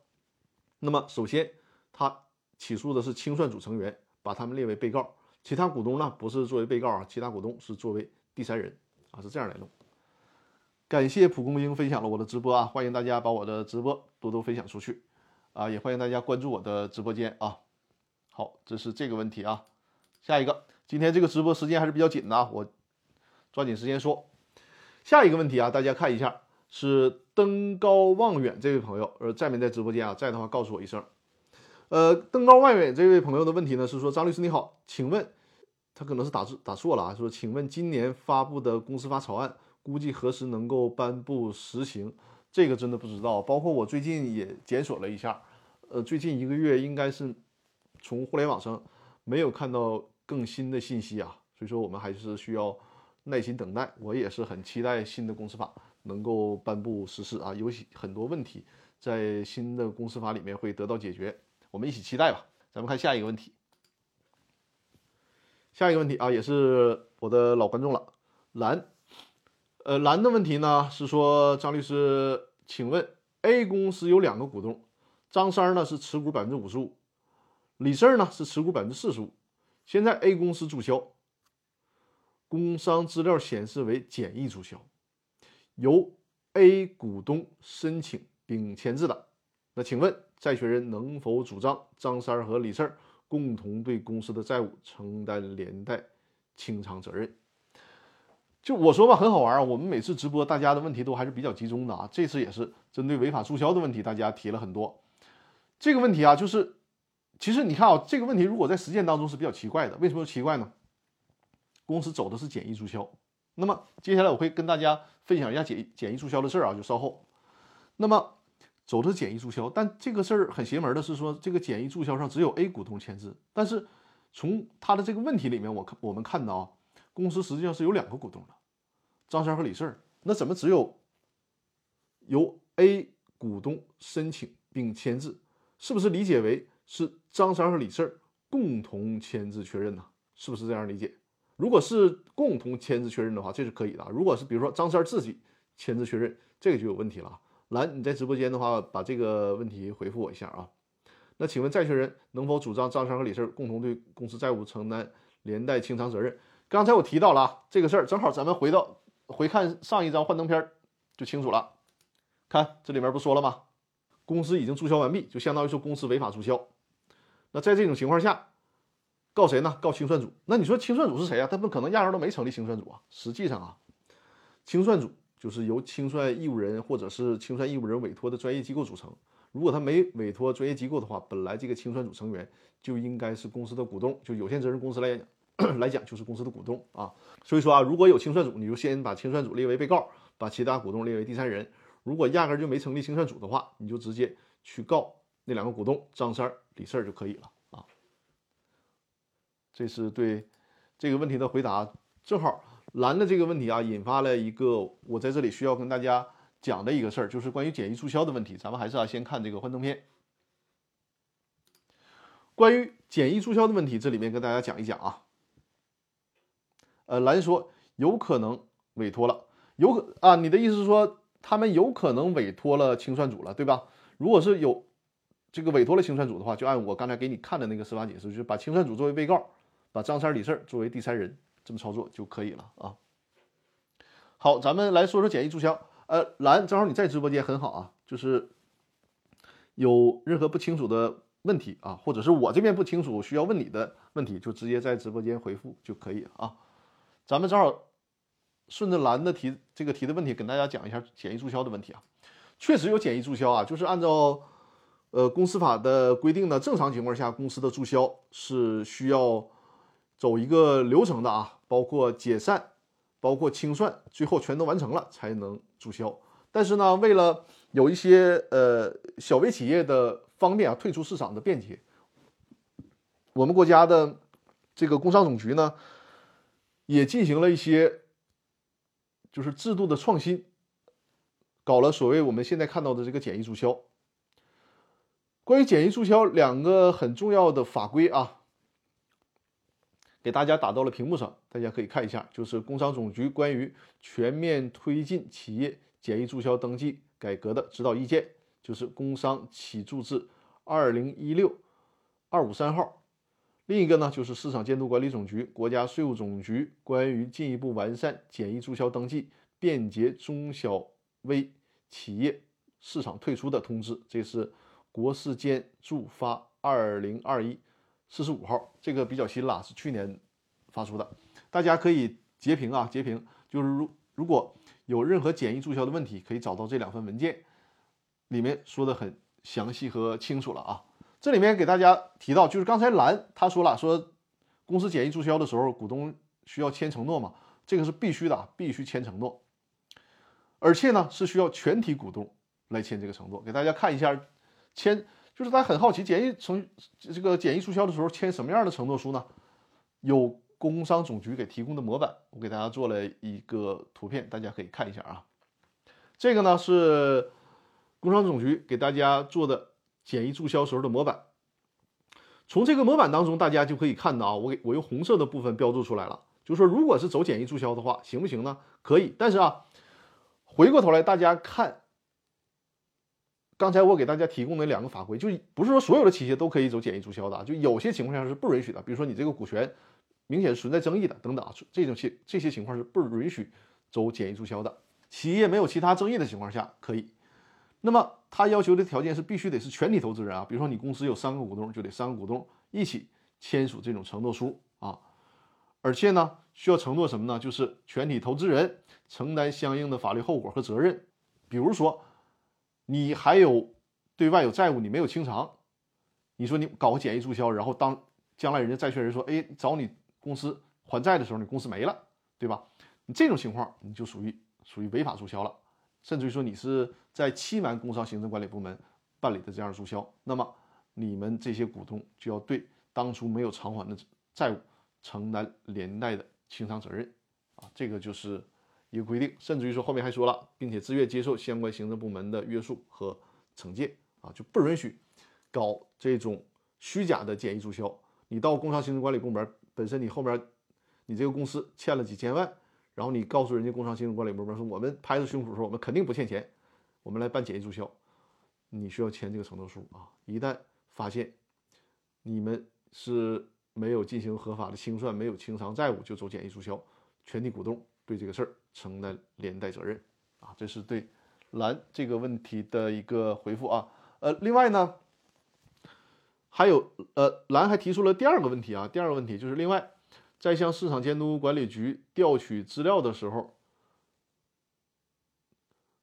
[0.79, 1.51] 那么首先
[1.91, 2.23] 他
[2.57, 5.15] 起诉的是清算组成员，把他们列为被告。
[5.43, 8.75] 其他股东呢，不是作为被告啊，其他股东是作为第三人
[9.11, 9.69] 啊，是这样来弄。
[10.87, 15.03] 感谢蒲公英分享了我的直播啊，欢迎大家把我的直播多多分享出去
[15.53, 17.57] 啊，也欢迎大家关注我的直播间啊。
[18.29, 19.65] 好，这是这个问题啊。
[20.21, 22.65] 下一个，今天这个直播时间还是比较紧的，我
[23.55, 24.25] 抓紧时间说。
[25.05, 30.13] 下一个问题啊，大家看一下，是登高望远这位朋友，呃，在没在直播间啊？
[30.13, 31.01] 在的话告诉我一声。
[31.87, 35.31] 呃，登高望远这位朋友的问题呢是说，张律师你好，请问
[35.93, 42.13] 他可能是打字打错了啊，说请问今年发布的公司法草案估计何时能够颁布实行？
[42.51, 43.41] 这个真的不知道。
[43.41, 45.41] 包括我最近也检索了一下，
[45.87, 47.33] 呃，最近一个月应该是
[48.01, 48.83] 从互联网上
[49.23, 52.75] 没有看到更新的信息啊，所以说我们还是需要
[53.25, 53.93] 耐心等待。
[53.99, 55.71] 我也是很期待新的公司法
[56.03, 58.65] 能够颁布实施啊，有很多问题
[58.99, 61.37] 在新的公司法里面会得到解决。
[61.69, 62.45] 我们一起期待吧。
[62.73, 63.53] 咱们看下一个问题。
[65.73, 68.13] 下一个问题啊，也是我的老观众了，
[68.53, 68.87] 蓝。
[69.83, 73.07] 呃，蓝的问题呢是说，张律师，请问
[73.41, 74.83] A 公司有两个股东，
[75.29, 76.95] 张三呢是持股百分之五十五，
[77.77, 79.31] 李四呢是持股百分之四十五。
[79.85, 81.11] 现在 A 公司注销，
[82.55, 84.81] 工商资料显示为简易注销，
[85.75, 86.09] 由
[86.53, 89.25] A 股东申请并签字的。
[89.73, 90.15] 那请问？
[90.39, 92.89] 债权人能否主张张三和李四
[93.27, 96.01] 共同对公司的债务承担连带
[96.55, 97.35] 清偿责任？
[98.61, 99.61] 就我说吧，很好玩啊！
[99.61, 102.07] 我们每次直播，大家的问题都还是比较集中的啊。
[102.09, 105.03] 这次也是针对违法注销的问题，大家提了很多。
[105.77, 106.75] 这个问题啊，就是
[107.37, 109.97] 其实你看啊，这个问题如果在实践当中是比较奇怪的。
[109.97, 110.71] 为什么奇怪呢？
[111.85, 113.09] 公司走的是简易注销。
[113.55, 117.25] 那么接下来我会跟大家分享一下简简易注销的事儿啊，就稍后。
[117.97, 118.33] 那么。
[118.87, 123.87] 走的是简易注销，但这个事儿很邪门的是说，这个简易注销上只有 A 股东签字，但是
[124.31, 126.69] 从他的这个问题里面，我看我们看到啊，
[127.11, 128.53] 公司实际上是有两个股东的，
[129.27, 130.99] 张三和李四儿，那怎么只有
[132.27, 135.41] 由 A 股东申请并签字？
[135.79, 138.21] 是不是理解为是张三和李四
[138.51, 140.05] 共同签字确认呢？
[140.35, 141.11] 是不是这样理解？
[141.57, 144.05] 如果是共同签字确认的话，这是可以的。
[144.09, 145.39] 如果是比如说张三自己
[145.77, 147.39] 签字确认，这个就有问题了。
[147.69, 150.69] 来，你在直播间的话，把这个问题回复我一下啊。
[151.37, 155.11] 那请问债权人能否主张张三和李四共同对公司债务承担
[155.43, 156.37] 连带清偿责任？
[156.67, 160.71] 刚才我提到了啊，这个事儿正好咱们回到回看上一张幻灯片
[161.15, 161.73] 就清楚了。
[162.47, 163.63] 看这里面不说了吗？
[164.25, 166.67] 公司已经注销完毕，就相当于说公司违法注销。
[167.51, 168.47] 那在这种情况下，
[169.35, 169.77] 告谁呢？
[169.79, 170.33] 告清算组。
[170.45, 171.45] 那你说清算组是谁啊？
[171.45, 172.99] 他们可能压根都没成立清算组啊。
[173.11, 173.77] 实际上啊，
[174.65, 175.11] 清算组。
[175.37, 179.13] 就是由清算义务人或者是清算义务人委托的专业机构组成。
[179.51, 182.49] 如果他没委托专业机构的话，本来这个清算组成员
[182.81, 187.13] 就应该是公司的股东，就有限责任公司来讲 来讲就是公司的股东啊。
[187.43, 191.69] 所以说啊，如果有清算组，你就先把清算组列为被告，把其他股东列为第三人。
[192.01, 197.51] 如果压根就没成立清算组的话，你就直接去告那两个股东张三、李四就可以了。
[199.75, 200.47] 这是对
[200.97, 202.63] 这个问题的回答，正好。
[202.93, 206.25] 蓝的这个问题啊，引发了一个我在这里需要跟大家
[206.61, 208.55] 讲的一个事儿，就是关于简易注销的问题。
[208.55, 210.05] 咱们还是要先看这个幻灯片。
[212.55, 215.23] 关于简易注销的问题，这里面跟大家讲一讲啊。
[217.07, 219.43] 呃，蓝说有可能委托了，
[219.75, 223.83] 有可啊，你的意思是说他们有可能委托了清算组了，对吧？
[224.17, 224.85] 如果是有
[225.51, 229.49] 这个委托了清算组的话，就按我刚才给你看的那个司法解释，就是把清算组作为被告，
[229.95, 231.37] 把张三李四作为第三人。
[231.63, 232.93] 这么操作就可以了啊。
[234.37, 235.79] 好，咱们来说说简易注销。
[236.07, 238.49] 呃，蓝，正好你在直播间很好啊，就是
[239.75, 246.53] 有任何不清楚的问题啊，或者是我这边不清楚需要问你的问题，就直接在直播间回复就可以啊。
[247.25, 247.85] 咱们正好
[248.67, 252.03] 顺着蓝的提这个提的问题，跟大家讲一下简易注销的问题啊。
[252.59, 254.39] 确实有简易注销啊，就是按照
[255.09, 259.47] 呃公司法的规定呢，正常情况下公司的注销是需要。
[260.17, 262.71] 走一个流程的啊，包括解散，
[263.19, 266.17] 包括清算，最后全都完成了才能注销。
[266.51, 271.79] 但是呢，为了有一些呃小微企业的方便啊，退出市场的便捷，
[273.33, 274.17] 我们国家的
[274.73, 275.73] 这个工商总局呢，
[276.85, 278.01] 也进行了一些
[279.33, 280.45] 就是制度的创新，
[281.65, 283.81] 搞了所谓我们现在看到的这个简易注销。
[285.43, 288.43] 关于简易注销，两个很重要的法规啊。
[290.25, 298.27] 给大家打到了屏幕上，大家可以看一下，就是工商总局关于全面推进企业简易注销登记改革的指导意见，
[298.63, 300.27] 就是《工商企注字
[300.63, 301.55] 二零一六
[302.29, 302.81] 二五三号》。
[303.67, 310.87] 另一个呢，就是市场监督管理总局、国家税务总局关于进一步完善简易注销登记、便捷中小
[311.21, 311.51] 微
[311.91, 312.41] 企业
[312.79, 314.51] 市场退出的通知，这是
[314.91, 317.59] 国市监注发二零二一。
[318.09, 320.19] 四十五号，这个比较新了，是去年
[320.69, 321.09] 发出的，
[321.49, 323.25] 大家可以截屏啊，截屏。
[323.49, 327.43] 就是如如果有任何简易注销的问题，可以找到这两份文件，
[328.27, 330.83] 里面说的很详细和清楚了啊。
[331.21, 334.13] 这里面给大家提到，就是刚才蓝他说了，说
[334.65, 336.13] 公司简易注销的时候，股东
[336.45, 337.33] 需要签承诺嘛，
[337.65, 339.41] 这个是必须的，必须签承诺，
[340.59, 342.35] 而且呢是需要全体股东
[342.67, 343.41] 来签这个承诺。
[343.41, 344.19] 给大家看一下，
[344.75, 346.67] 签就是大家很好奇，简易承
[346.99, 349.25] 这个简易注销的时候签什么样的承诺书呢？
[350.01, 350.39] 有。
[350.57, 355.25] 工商总局给提供的模板，我给大家做了一个图片，大家可以看一下啊。
[356.17, 357.29] 这个呢是
[357.99, 359.71] 工商总局给大家做的
[360.05, 361.25] 简易注销时候的模板。
[362.47, 368.57] 从这个模板当中，大家就可以看到啊，我给我用红色的部分标注出来了，就是说如果是走简易注销的话，行不行呢？
[368.81, 369.65] 可以，但是啊，
[370.45, 371.81] 回过头来大家看，
[373.57, 379.71] 刚才我给大家提供的两个法规，就不是说所有的企业都可以走简易注销的啊，就有些情况下是不允许的，比如说你这个股权。
[380.27, 383.47] 明显存在争议的等等啊，这种情这些情况是不允许
[383.91, 384.77] 走简易注销的。
[385.07, 387.07] 企业没有其他争议的情况下可以。
[387.81, 393.07] 那么他要求的条件是必须得是全体投资人啊，比如说你公司有三个股东，就得三个股东一起
[393.39, 394.97] 签署这种承诺书啊。
[395.83, 397.37] 而且呢，需要承诺什么呢？
[397.37, 401.05] 就是全体投资人承担相应的法律后果和责任。
[401.47, 402.01] 比如说
[402.85, 403.69] 你还有
[404.15, 405.49] 对外有债务，你没有清偿，
[406.35, 408.01] 你说你搞个简易注销，然后当
[408.37, 409.89] 将来人家债权人说，哎，找你。
[410.25, 411.95] 公司还债的时候，你公司没了，
[412.39, 412.63] 对吧？
[413.05, 415.55] 你这种情况你就属于属于违法注销了，
[416.01, 418.75] 甚至于说你是在欺瞒工商行政管理部门
[419.19, 420.55] 办理的这样的注销，那么
[420.95, 423.95] 你们这些股东就要对当初没有偿还的
[424.33, 424.57] 债务
[425.03, 427.07] 承担连带的清偿责任
[427.57, 428.43] 啊，这个就是
[428.95, 429.35] 一个规定。
[429.39, 433.17] 甚至于说后面还说了，并且自愿接受相关行政部门的约束和
[433.55, 434.99] 惩戒啊，就不允许
[435.51, 436.43] 搞这种
[436.79, 437.99] 虚假的简易注销。
[438.27, 439.47] 你到工商行政管理部门。
[439.77, 440.41] 本身你后面，
[441.05, 442.49] 你这个公司欠了几千万，
[442.93, 446.49] 然后你告诉人家工商行政管理部门说，我们拍着胸脯说我们肯定不欠钱，
[447.03, 447.91] 我们来办简易注销，
[448.69, 450.07] 你需要签这个承诺书啊。
[450.23, 450.57] 一旦
[450.93, 451.33] 发现
[452.21, 456.81] 你们是没有进行合法的清算，没有清偿债务就走简易注销，
[457.25, 459.99] 全体股东对这个事儿承担连带责任
[460.39, 460.53] 啊。
[460.55, 461.07] 这是对
[461.49, 463.87] 蓝这个问题的一个回复啊。
[464.19, 464.93] 呃，另外呢。
[466.57, 469.91] 还有，呃，蓝还提出了第二个问题啊，第二个问题就是另外，
[470.39, 473.57] 在向市场监督管理局调取资料的时候，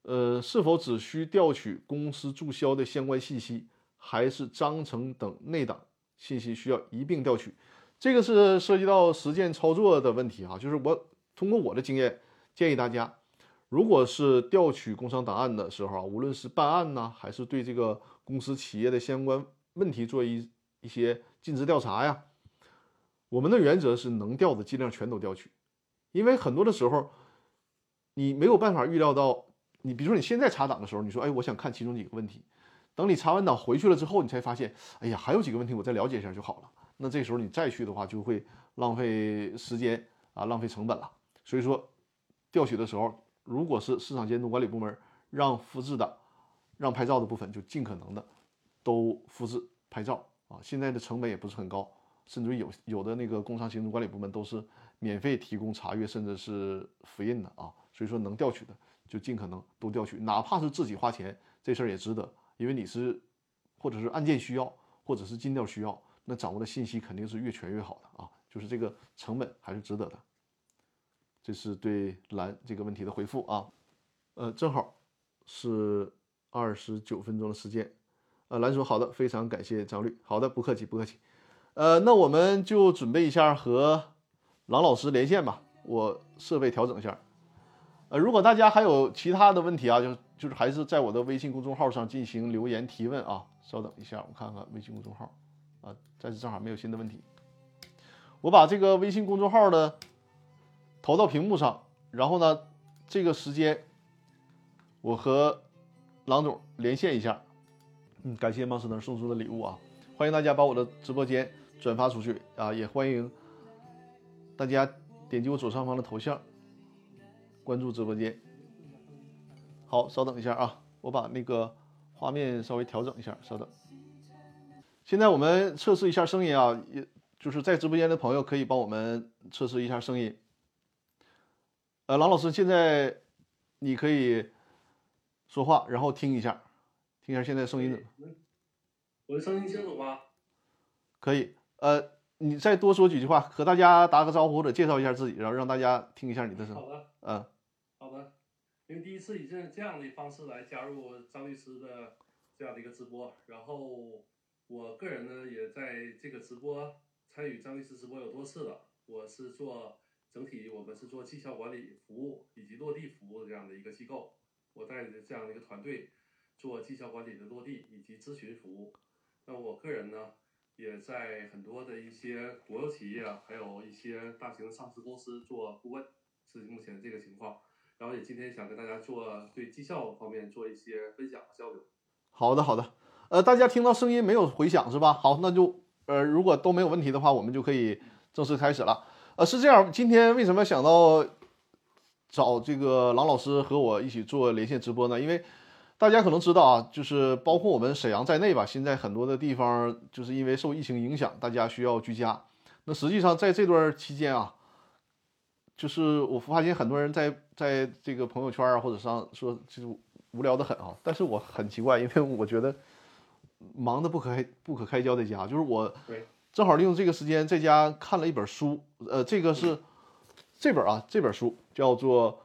[0.03, 5.81] 呃，是否只需调取公司注销的相关信息，还是章程等内档
[6.19, 7.55] 信息需要一并调取？
[7.99, 12.21] 这个是涉及到实践操作的问题啊，就是我通过我的经验
[12.55, 13.13] 建议大家，
[13.69, 19.45] 如果是调取工商档案的时候啊，无论是办案呢，还是对这个公司企业的相关。
[19.75, 22.25] 问题做一一些尽职调查呀，
[23.31, 25.51] 我们的原则是能调的尽量全都调取，
[26.13, 27.11] 因为很多的时候
[28.15, 29.47] 你没有办法预料到，
[29.81, 32.45] 你比如说你现在查档的时候，你说哎，我想看其中几个问题，
[32.95, 36.71] 等你查完档回去了之后，你才发现，哎呀，还有几个问题我再了解一下就好了。
[36.99, 41.11] 那这时候你再去的话，就会浪费时间啊，浪费成本了。
[41.45, 41.91] 所以说，
[42.53, 43.13] 调取的时候，
[43.43, 44.97] 如果是市场监督管理部门
[45.31, 46.19] 让复制的、
[46.77, 48.25] 让拍照的部分，就尽可能的。
[48.85, 51.89] 都复制拍照啊，现在的成本也不是很高，
[52.27, 54.61] 甚至于有有的那个工商行政管理部门都是
[54.99, 57.73] 免费提供查阅，甚至是复印的啊。
[57.93, 63.23] 所以说能调取的就尽可能都调取，哪怕是自己花钱，这事儿也值得，因为你是
[63.79, 70.19] 或者是案件需要，或者是尽调需要，那掌握的信息肯定是越全越好的啊，就是这个成本还是值得的。
[71.43, 73.67] 这是对蓝这个问题的回复啊，
[74.35, 74.95] 呃，正好
[75.45, 76.13] 是
[76.51, 77.93] 二十九分钟的时间。
[78.49, 80.17] 呃，蓝说好的，非常感谢张律。
[80.23, 81.19] 好的，不客气，不客气。
[81.75, 84.13] 呃，那我们就准备一下和
[84.67, 85.63] 郎老师连线吧。
[85.85, 87.19] 我设备调整一下。
[88.11, 93.47] 呃，如果大家还有其他的问题啊，就就是还是在我的微信公众号上进行留言提问啊。
[93.63, 95.35] 稍等一下，我看看微信公众号
[95.81, 97.23] 啊，暂时正好没有新的问题。
[98.43, 99.99] 我把这个微信公众号的
[101.03, 102.61] 投到屏幕上，然后呢，
[103.09, 103.83] 这个时间
[105.01, 105.61] 我和
[106.27, 107.43] 郎总连线一下。
[108.23, 109.77] 嗯，感谢芒斯能送出的礼物啊！
[110.17, 112.73] 欢迎大家把我的直播间转发出去啊！
[112.73, 113.29] 也欢迎
[114.57, 114.89] 大家
[115.29, 116.41] 点击我左上方的头像
[117.65, 118.41] 关注直播间。
[119.87, 121.75] 好，稍等一下啊，我把那个
[122.15, 123.69] 画面稍微调整一下，稍等。
[125.05, 127.05] 现在我们测试一下声音啊，也
[127.41, 130.39] 就是在直播间的朋友可以帮我们测试一下声音。
[132.13, 133.23] 呃，郎老师，现在
[133.79, 134.51] 你可以
[135.47, 136.63] 说话，然后听一下。
[137.23, 138.35] 听一下现在声音怎么？
[139.25, 140.21] 我的声音清楚吗？
[141.21, 146.75] 可以，呃，你再多说几句话，和大家打个招呼或者介绍一下自己，然后让大家听一下你的声。
[146.75, 147.07] 好的。
[147.21, 147.47] 嗯。
[147.97, 148.35] 好的。
[148.89, 152.19] 因为第一次以这这样的方式来加入张律师的
[152.59, 154.23] 这样的一个直播，然后
[154.67, 156.95] 我个人呢也在这个直播
[157.31, 158.83] 参与张律师直播有多次了。
[159.07, 159.99] 我是做
[160.33, 164.33] 整体，我们是做绩效管理服务以及落地服务的这样的一个机构，
[164.73, 166.09] 我带着这样的一个团队
[166.57, 168.95] 做绩效管理的落地以及咨询服务。
[169.47, 170.33] 那我个人呢，
[170.77, 176.03] 也在很多的一些国有企业，还有一些大型上市公司做顾问，
[176.51, 177.59] 是目前这个情况。
[177.99, 181.85] 然后也今天想跟大家做对绩效方面做一些分享和交流。
[182.31, 182.95] 好的，好的。
[183.29, 185.13] 呃，大家听到声音没有回响是吧？
[185.13, 188.01] 好，那就呃，如果都没有问题的话，我们就可以
[188.33, 189.07] 正式开始了。
[189.37, 191.25] 呃，是这样，今天为什么想到
[192.29, 195.19] 找这个郎老师和我一起做连线直播呢？
[195.19, 195.43] 因为
[195.97, 202.43] 大家可能知道啊，就是包括我们沈阳在内吧，现在很多的地方就是因为受疫情影响，大家需要居家。
[202.85, 204.55] 那实际上在这段期间啊，
[205.77, 209.97] 就是我发现很多人在在这个朋友圈啊，或者上说就是
[210.33, 210.95] 无聊的很啊。
[211.03, 212.75] 但是我很奇怪，因为我觉得
[213.75, 215.91] 忙得不可开不可开交的家，就是我
[216.53, 219.79] 正好利用这个时间在家看了一本书，呃，这个是
[220.55, 222.33] 这本啊，这本书叫做《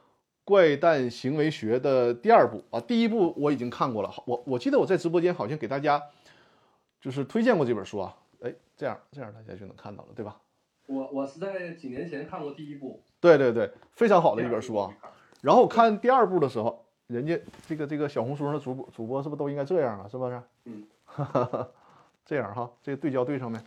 [0.44, 6.02] 怪诞行为学》的第二部啊，第一部我已经看过了，好我我记得我在直播间好像给大家
[7.00, 10.36] 就是推荐过这本书啊，哎，这样这样大家就能看到了，对吧？
[10.86, 14.90] 我我是在几年前看过第一部，对对对，非常好的一本书啊
[15.42, 15.60] 然后。
[15.60, 20.08] 我看第二部的时候，人家这个这个小红书上的主播主播是不是都应该这样啊？
[20.08, 20.42] 是不是？
[20.64, 20.82] 嗯，
[22.24, 23.58] 这样哈，这个对焦对上没？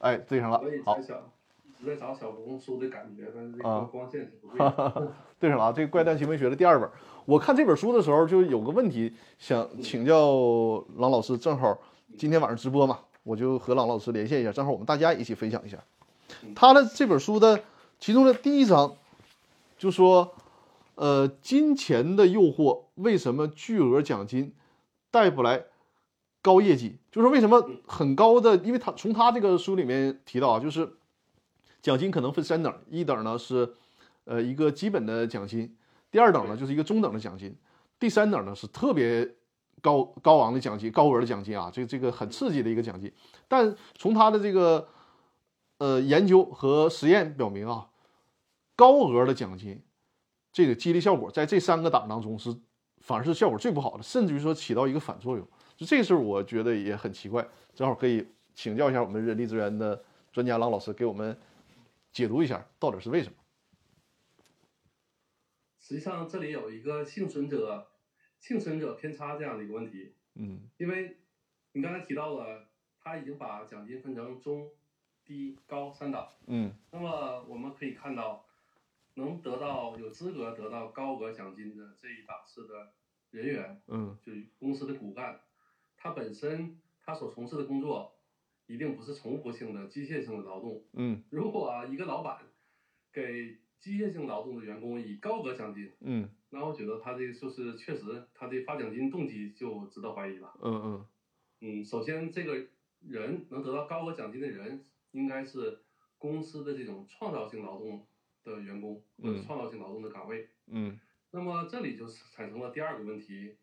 [0.00, 1.16] 对，哎，对上了好在，想，
[1.64, 5.12] 一直在找小红书的感觉，但是这啊个光线是不对的。
[5.38, 5.72] 对上了啊！
[5.72, 6.88] 这个《怪诞行为学》的第二本，
[7.24, 11.78] 我看这本书的时候就有个问题想请教郎老师，正好
[12.18, 15.78] 今天晚上直播嘛，我就和郎老师连线一下，正好我们大家一起分享一下
[16.54, 17.60] 他的这本书的
[17.98, 18.94] 其中的第一章，
[19.78, 20.32] 就说，
[20.94, 24.52] 呃，金钱的诱惑为什么巨额奖金
[25.10, 25.64] 带不来
[26.42, 26.98] 高业绩？
[27.10, 30.90] 就是为什么很高的，因为他从他这个书里面提到啊，就是
[31.82, 33.74] 奖金可能分三等，一等呢是
[34.24, 35.76] 呃一个基本的奖金，
[36.10, 37.56] 第二等呢就是一个中等的奖金，
[37.98, 39.36] 第三等呢是特别
[39.82, 43.12] 高高昂的奖金，高额的奖金啊，这这个很刺激的一个奖金。
[43.48, 44.88] 但从他的这个
[45.78, 47.88] 呃研究和实验表明啊，
[48.76, 49.82] 高额的奖金
[50.52, 52.56] 这个激励效果在这三个档当中是
[52.98, 55.46] 反而是效果最不好的，甚至于说起到一个反作用。
[55.80, 61.34] 就这个事儿，我觉得也很奇怪，正好可以请教一下我们人力资源的专家郎老师，给我们
[62.12, 63.36] 解读一下到底是为什么。
[65.80, 67.88] 实际上这里有一个幸存者
[68.38, 71.16] 幸存者偏差这样的一个问题，嗯因为
[71.72, 72.68] 你刚才提到了，
[73.02, 74.70] 他已经把奖金分成中、
[75.24, 76.28] 低、高三档。
[76.46, 78.44] 嗯那么我们可以看到，
[79.14, 82.92] 能得到有资格得到高额奖金的这一档次的
[83.30, 85.40] 人员，嗯就是公司的骨干，
[86.00, 88.16] 他本身他所从事的工作
[88.66, 90.82] 一定不是重复性的机械性的劳动。
[90.94, 92.38] 嗯如果啊一个老板
[93.12, 100.52] 给机械性劳动的员工以高额奖金，嗯那我觉得他这个就是确实他的发奖金动机就值得怀疑了。
[100.62, 101.06] 嗯嗯
[101.60, 102.66] 嗯，首先这个
[103.00, 104.82] 人能得到高额奖金的人，
[105.12, 105.80] 应该是
[106.18, 108.06] 公司的这种创造性劳动
[108.44, 110.48] 的员工或者嗯创造性劳动的岗位。
[110.66, 110.98] 嗯
[111.32, 113.56] 那么这里就产生了第二个问题，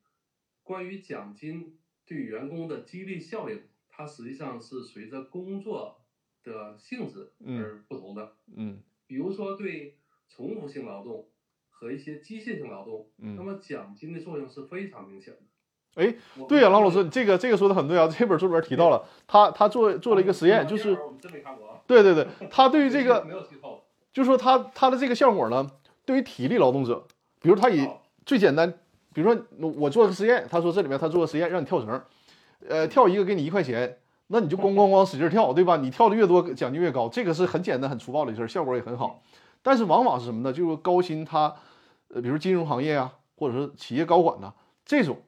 [0.63, 5.99] 关于奖金对员工的激励效应，它实际上是随着工作
[6.43, 8.33] 的性质而不同的。
[8.55, 11.27] 嗯比如说对重复性劳动
[11.69, 16.01] 和一些机械性劳动，嗯那嗯，么奖金的作用是非常明显的。
[16.01, 16.15] 哎，
[16.47, 18.07] 对呀、郎老师，你这个这个说的很对啊。
[18.07, 20.97] 这本书里边提到了，他他做做了一个实验，就是。
[21.87, 23.25] 对对对， 他对于这个。
[24.13, 25.69] 就说他他的这个效果呢，
[26.03, 27.05] 对于体力劳动者，
[27.39, 27.87] 比如他以
[28.25, 28.79] 最简单，
[29.17, 29.43] 比如说
[29.79, 31.99] 我做个实验，他说这里面他做个实验让你跳绳，
[32.69, 35.75] 呃，跳一个给你一块钱，那你就咣咣咣使劲跳，对吧？
[35.77, 39.23] 你跳的越多，奖金越高，这个是很简单很粗暴的一事儿，效果也很好。
[39.63, 40.53] 但是往往是什么呢？
[40.53, 41.55] 就是高薪他，
[42.09, 44.53] 呃，比如金融行业啊，或者是企业高管呐、
[44.85, 45.19] 这种，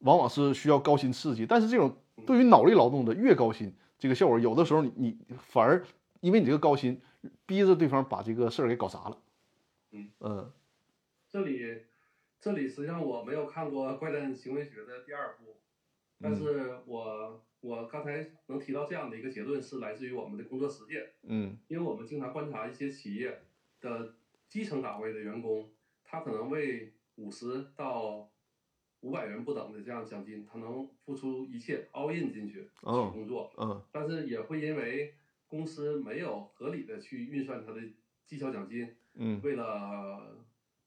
[0.00, 1.46] 往往是需要高薪刺激。
[1.46, 1.94] 但是这种
[2.26, 5.84] 对于脑力劳动的越高薪，这个效果有的时候你你反而
[6.18, 7.00] 因为你这个高薪，
[7.46, 9.16] 逼着对方把这个事儿给搞砸了。
[9.92, 10.50] 嗯嗯
[11.28, 11.64] 这里，
[12.40, 15.56] 这里实际上我没有看过《怪诞行为学》的第二部，
[16.18, 21.58] 但是我我刚才能提到这样的一个结论是来自于我们的工作实践，嗯。
[21.68, 23.42] 因为我们经常观察一些企业
[23.80, 24.14] 的
[24.48, 25.70] 基层岗位的员工，
[26.02, 28.30] 他可能为五十到
[29.00, 33.82] 五百元不等的这样奖金，他能付出一切 all in 进去去哦工作，嗯。
[33.92, 35.14] 但是也会因为
[35.46, 37.82] 公司没有合理的去运算他的
[38.24, 39.38] 绩效奖金，嗯。
[39.44, 40.38] 为了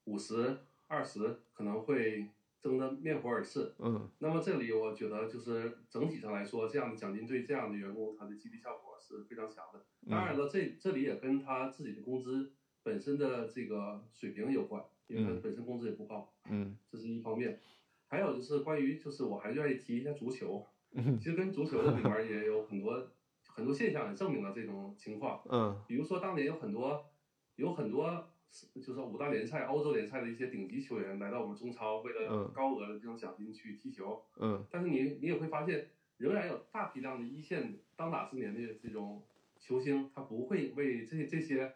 [0.06, 0.56] 五十、
[0.88, 2.28] 二十可能会
[2.60, 3.74] 争得面红耳赤。
[3.78, 9.84] 嗯那么这里我觉得就是整体上来说，这样的奖金对这样的员工他的激励效果是非常强的。
[10.08, 17.58] 当然了，这这里也跟他自己的工资本身的这个水平有关，因为他嗯本身工资也不高，嗯 这是一方面。
[18.06, 23.10] 还有就是关于，就是我还愿意提一下足球，嗯其实跟足球的里边也有很多
[23.48, 25.42] 很多现象也证明了这种情况。
[25.50, 27.04] 嗯比如说当年有很多
[27.56, 28.28] 有很多
[28.72, 34.22] 就是说五大联赛、欧洲联赛的一些顶级球员来到我们中超，为了嗯高额的这种奖金去踢球。
[34.40, 34.64] 嗯。
[34.70, 35.88] 但是你你也会发现，
[36.18, 39.22] 仍然有大批量的一线当打之年的这种
[39.58, 41.74] 球星，他不会为这这些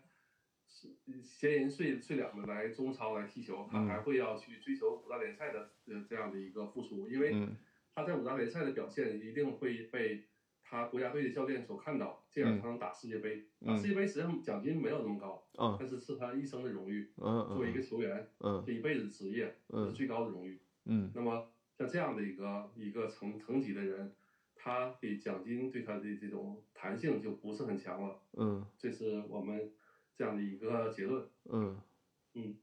[1.22, 3.86] 闲人碎碎两的来中超来踢球，他嗯。
[3.88, 7.56] 还会要去追求五大联赛的呃这样的一个付出，因为嗯。
[7.94, 10.22] 他在五大联赛的表现一定会被
[10.68, 13.46] 他国家队的教练所看到，这样他能打世界杯。
[13.64, 17.10] 打世界杯实际上奖金没有那么高，嗯但是是他一生的荣誉。
[17.16, 20.60] 嗯作为一个球员，嗯这一辈子职业这是嗯最高的荣誉。
[20.84, 24.14] 嗯那么像这样的一个一个层层级的人，
[24.54, 29.72] 他的奖金对他的这种弹性就不是很强了，嗯这是我们
[30.14, 31.26] 这样的一个结论。
[31.50, 31.80] 嗯
[32.34, 32.56] 嗯，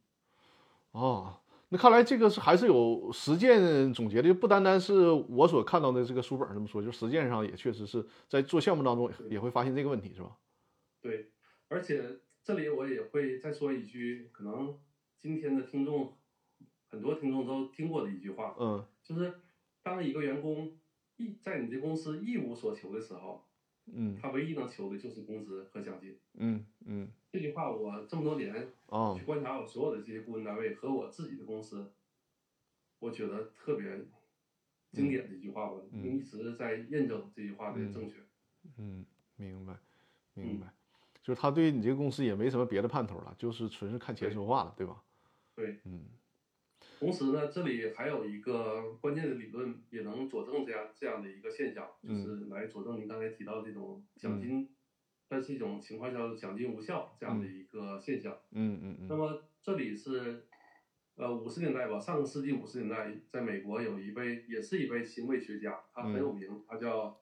[0.92, 1.42] 哦，
[1.76, 10.38] 那看来这个是还是有实践总结的，就不单单是我所看到的这个书本这么说，就实践上也确实是在做项目当中也会发现这个问题，是吧？
[11.02, 11.32] 对，
[11.68, 14.80] 而且这里我也会再说一句，可能
[15.20, 16.18] 今天的听众
[16.88, 19.34] 很多听众都听过的一句话，嗯就是
[19.84, 20.78] 当一个员工
[21.18, 23.46] 一在你这公司一无所求的时候，
[23.94, 24.18] 嗯。
[24.22, 26.18] 他唯一能求的就是工资和奖金。
[26.34, 27.08] 嗯嗯。
[27.32, 31.92] 这句话我这么多年啊去观察我所有的这些顾问单位和我自己的公司，
[33.00, 34.06] 我觉得特别
[34.92, 36.18] 经典的一句话吧，嗯。
[36.18, 38.16] 一直在验证这句话的正确。
[38.78, 39.06] 嗯，
[39.36, 39.76] 明白
[40.34, 40.68] 明白，
[41.22, 45.04] 就是他对你这个公司也没什么别的盼头了，就是纯是看钱说话了，对吧？
[45.56, 46.06] 对，嗯
[46.98, 54.70] 同时呢，这里还有一个关键的理论，也能佐证这样这样的一个现象，就是来佐证您刚才提到这种奖金，
[55.28, 58.38] 但是一种情况叫奖金无效这样的一个现象。
[58.52, 59.08] 嗯嗯嗯。
[59.10, 60.46] 那么这里是，
[61.16, 67.20] 呃，五十年代吧，上个世纪五十年代，在美国有一位，也是一位行为学家，他很有名，他叫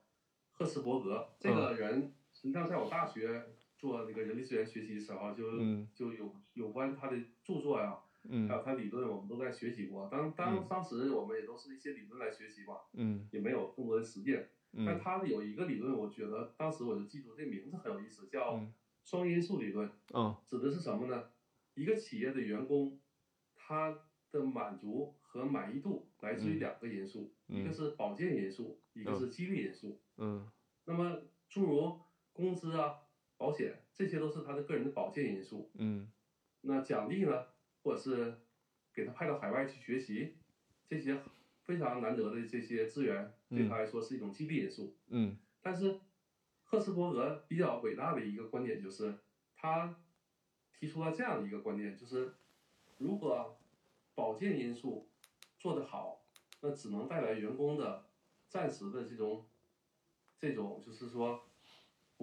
[0.51, 1.27] 赫斯伯格。
[1.39, 3.43] 这个人实际上在我大学
[3.77, 5.87] 做那个人力资源学习的时候，就、嗯。
[5.95, 7.97] 就有有关他的著作呀、
[8.29, 10.07] 嗯还有他理论，我们都在学习过。
[10.09, 14.49] 当当当时我们也都是一些理论来学习吧，嗯也没有更多的实践。
[14.85, 19.89] 但嗯他有一个理论，我觉得当时我就记住这名字很有意思，叫嗯双因素理论。
[20.13, 21.29] 嗯指的是什么呢？
[21.75, 22.99] 一个企业的员工，
[23.55, 23.99] 他
[24.31, 29.99] 的满足和满意度来自于嗯两个因素，嗯一个是保健因素，一个是激励因素。
[30.17, 30.47] 嗯
[30.85, 31.99] 那么诸如
[32.31, 32.95] 工资啊、
[33.37, 35.69] 保险，这些都是他的个人的保健因素。
[35.75, 36.09] 嗯
[36.61, 37.45] 那奖励呢，
[37.83, 38.35] 或者是
[38.93, 40.35] 给他派到海外去学习，
[40.87, 41.21] 这些
[41.63, 44.95] 非常难得的这些资源，对他来说是一种激励因素。
[45.09, 45.99] 嗯但是
[46.63, 49.13] 赫斯伯格比较伟大的一个观点就是，
[49.55, 49.95] 他
[50.73, 52.33] 提出了这样的一个观点，就是
[52.97, 53.57] 如果
[54.15, 55.07] 保健因素
[55.57, 56.25] 做得好，
[56.61, 58.05] 那只能带来员工的
[58.49, 59.45] 暂时的这种
[60.37, 61.43] 这种就是说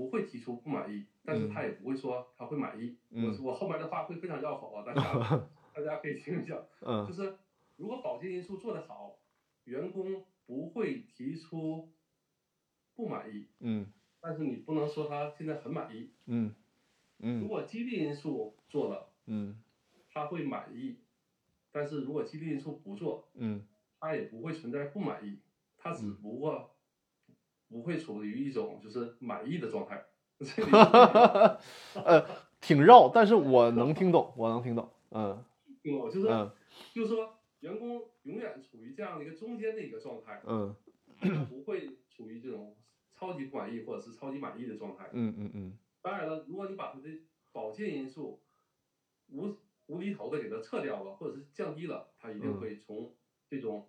[0.00, 2.96] 不会提出不满意，但是他也不会说他会满意。
[3.10, 3.36] 嗯。
[3.42, 6.54] 我我后面的话会非常绕口啊， 大家大家可以听一下。
[6.80, 7.36] 就嗯是
[7.76, 9.18] 如果保健因素做得好，
[9.64, 11.90] 员工不会提出
[12.94, 13.86] 不满意，嗯。
[14.22, 16.10] 但是你不能说他现在很满意。
[16.26, 16.54] 嗯。
[17.18, 19.60] 如嗯果激励因素做了，嗯。
[20.12, 20.96] 他会满意；
[21.70, 23.66] 但是如果激励因素不做，嗯。
[24.00, 25.40] 他也不会存在不满意，
[25.76, 26.70] 他只不过
[27.70, 30.04] 不会处于一种就是满意的状态。
[32.04, 32.26] 呃，
[32.60, 34.90] 挺绕，但是我能听懂，我能听懂。
[35.10, 35.42] 嗯
[35.82, 36.50] 听懂就是嗯
[36.92, 40.74] 就是说，员工永远处于这样的一个中间的一个状态，嗯
[41.48, 42.76] 不会处于这种
[43.14, 45.08] 超级不满意或者是超级满意的状态。
[45.12, 47.08] 嗯嗯嗯当然了，如果你把它的
[47.52, 48.42] 保健因素
[49.28, 49.54] 无
[49.86, 53.14] 无厘头的给它撤掉了，或者是降低了，它一定嗯会从
[53.48, 53.88] 这种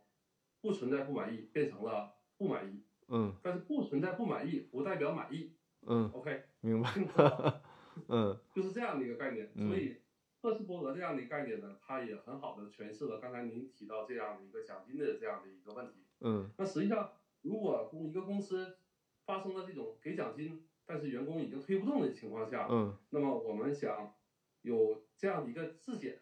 [0.59, 2.84] 不存在不满意变成了不满意。
[3.12, 5.51] 嗯但是不存在不满意不代表满意。
[5.86, 6.89] 嗯，OK，明白。
[8.07, 9.51] 嗯就是这样的一个概念。
[9.55, 9.97] 嗯所以
[10.41, 16.05] 赫斯伯格这样的概念呢，它也很好的诠释了刚才您提到这样的一个奖金的这样的一个问题。
[16.22, 18.78] 嗯那实际上，如果公一个公司
[19.26, 24.14] 发生了这种给奖金，但是员工已经推不动的情况下，嗯那么我们想
[24.62, 26.20] 有这样的一个质检，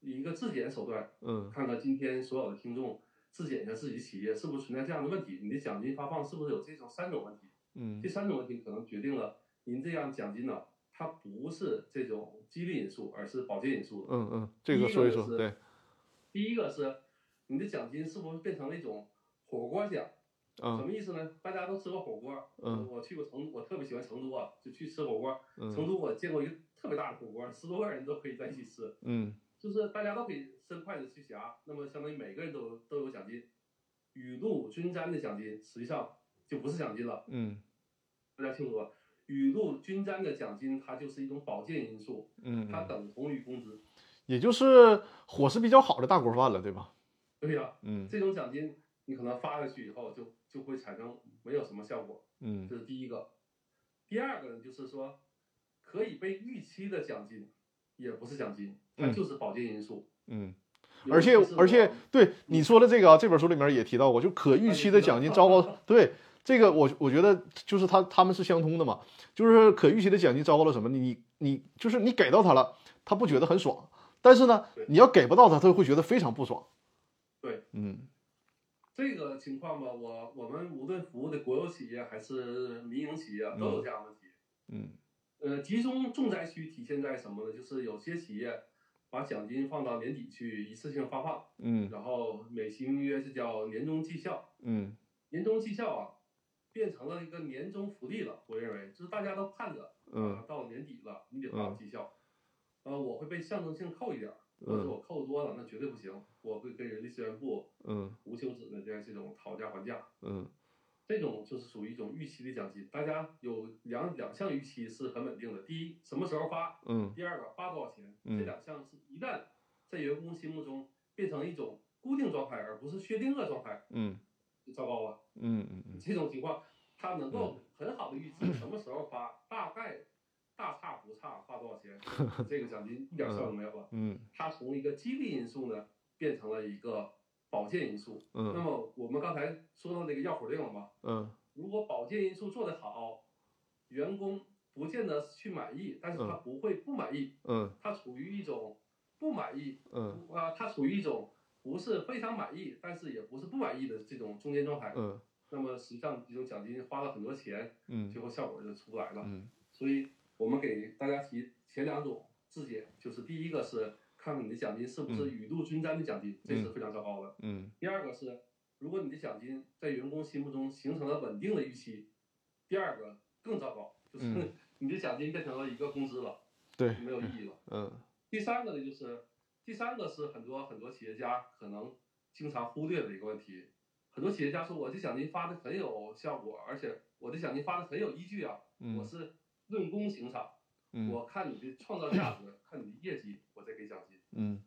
[0.00, 7.48] 一个质检手段，嗯看看今天所有的听众质检一下自己企业是不是存在这样的问题，你的奖金发放是不是有这种三种问题？
[7.74, 14.06] 嗯这三种问题可能决定了您这样奖金呢，它不是这种激励因素，而是保健因素。
[14.10, 15.54] 嗯嗯，这个说一说，对。
[16.32, 16.96] 第一个是
[17.46, 19.08] 你的奖金是不是变成了一种
[19.46, 20.06] 火锅奖？
[20.60, 21.30] 什么意思呢？
[21.40, 25.40] 大家都吃过火锅，嗯，我去过成，我特别喜欢成都啊，就去吃火锅。
[25.56, 28.92] 成都我见过一个特别大的火锅，十多个人都可以在一起吃。
[29.02, 33.42] 嗯，就是大家都可以伸筷子去夹，那么相当于每个人都都有奖金。
[34.14, 37.24] 雨露均沾的奖金实际上就不是奖金了。
[37.28, 37.60] 嗯，
[38.36, 38.90] 大家清楚吧？
[39.26, 42.30] 雨露均沾的奖金它就是一种保健因素。
[42.42, 43.84] 嗯，它等同于工资。
[44.26, 46.94] 也就是伙食比较好的大锅饭了，对吧？
[47.40, 47.74] 对呀。
[47.82, 50.34] 嗯，这种奖金你可能发下去以后就。
[50.48, 53.32] 就会产生没有什么效果，嗯，这是第一个。
[54.08, 55.20] 第二个呢，就是说
[55.82, 57.52] 可以被预期的奖金，
[57.98, 60.54] 也不是奖金，它就是保健因素，嗯。
[61.08, 69.00] 而且而且，对你说的这个啊，这本书里面也提到过，就可预期的奖金糟糕，对这个我我觉得就是他他们是相通的嘛，
[69.34, 70.88] 就是可预期的奖金糟糕了什么？
[70.88, 73.88] 你你就是你给到他了，他不觉得很爽，
[74.20, 76.66] 但是呢，你要给不到他，他会觉得非常不爽。
[77.40, 78.00] 对，嗯。
[78.92, 84.22] 这个情况吧，我我们无论服务的国有企业还是民营企业都有这样问题。
[84.72, 84.88] 嗯，
[85.40, 87.52] 呃，集中重灾区体现在什么呢？
[87.52, 88.62] 就是有些企业
[89.10, 91.44] 把奖金放到年底去一次性发放。
[91.58, 94.52] 嗯，然后美其名曰是叫年终绩效。
[94.60, 94.96] 嗯，
[95.30, 96.14] 年终绩效啊，
[96.72, 98.42] 变成了一个年终福利了。
[98.46, 102.12] 我认为，就是大家都盼着，嗯，到年底了，你得发绩效，
[102.82, 104.32] 呃，我会被象征性扣一点。
[104.66, 106.12] 或者我扣多了，那绝对不行。
[106.40, 110.50] 我会跟人力资源部，嗯，无休止的这样这种讨价还价，嗯，
[111.08, 112.86] 这种就是属于一种预期的奖金。
[112.92, 118.14] 大家有两两项预期是很稳定的：第一，什么时候发；嗯，第二个发多少钱。
[118.24, 119.40] 这两项是一旦
[119.88, 124.20] 在员工心目中变成一种固定状态，而不是薛定谔状态，嗯，
[124.66, 125.20] 就糟糕了。
[125.36, 126.62] 嗯嗯嗯，这种情况，
[126.94, 130.00] 他能够很好的预期什么时候发，大概。
[130.58, 131.96] 大差不差，发多少钱，
[132.48, 133.88] 这个奖金一点效用没有了。
[133.92, 135.86] 嗯，它从一个激励因素呢，
[136.16, 137.12] 变成了一个
[137.50, 138.22] 保健因素。
[138.34, 140.90] 嗯，那么我们刚才说到那个药口令了嘛？
[141.02, 143.24] 嗯，如果保健因素做得好，
[143.88, 144.40] 员工
[144.72, 147.34] 不见得去满意，但是他不会不满意。
[147.44, 148.78] 嗯，他处于一种
[149.18, 149.78] 不满意。
[149.92, 151.30] 嗯，啊，他处于一种
[151.62, 154.92] 不是非常满意，但是也不是不满意的这种中间状态。
[154.96, 155.20] 嗯，
[155.50, 159.22] 那么实际上这种奖金花了很多钱，嗯，最后效果就出不来了。
[159.24, 160.08] 嗯，所以。
[160.38, 167.36] 我们给大家提前两种质检，就是第一个是看看你的奖金是不是雨露均沾的奖金，这是非常糟糕的。
[167.38, 167.70] 嗯。
[167.78, 168.40] 第二个是，
[168.78, 172.10] 如果你的奖金在员工心目中形成了稳定的预期，
[172.68, 176.40] 第二个更糟糕，就是 你的奖金变成了一个工资了，
[176.76, 177.54] 对，没有意义了。
[177.70, 177.90] 嗯。
[178.28, 179.24] 第三个呢，就是
[179.64, 181.94] 第三个是很多很多企业家可能
[182.34, 183.68] 经常忽略的一个问题。
[184.10, 188.58] 很多企业家说，我的奖金发的很有效果，而且我的奖金发的很有依据啊，
[188.98, 189.34] 我是。
[189.70, 190.50] 论功行赏，
[191.10, 194.18] 我看你的创造价值，看你的业绩，我再给奖金。
[194.32, 194.62] 嗯，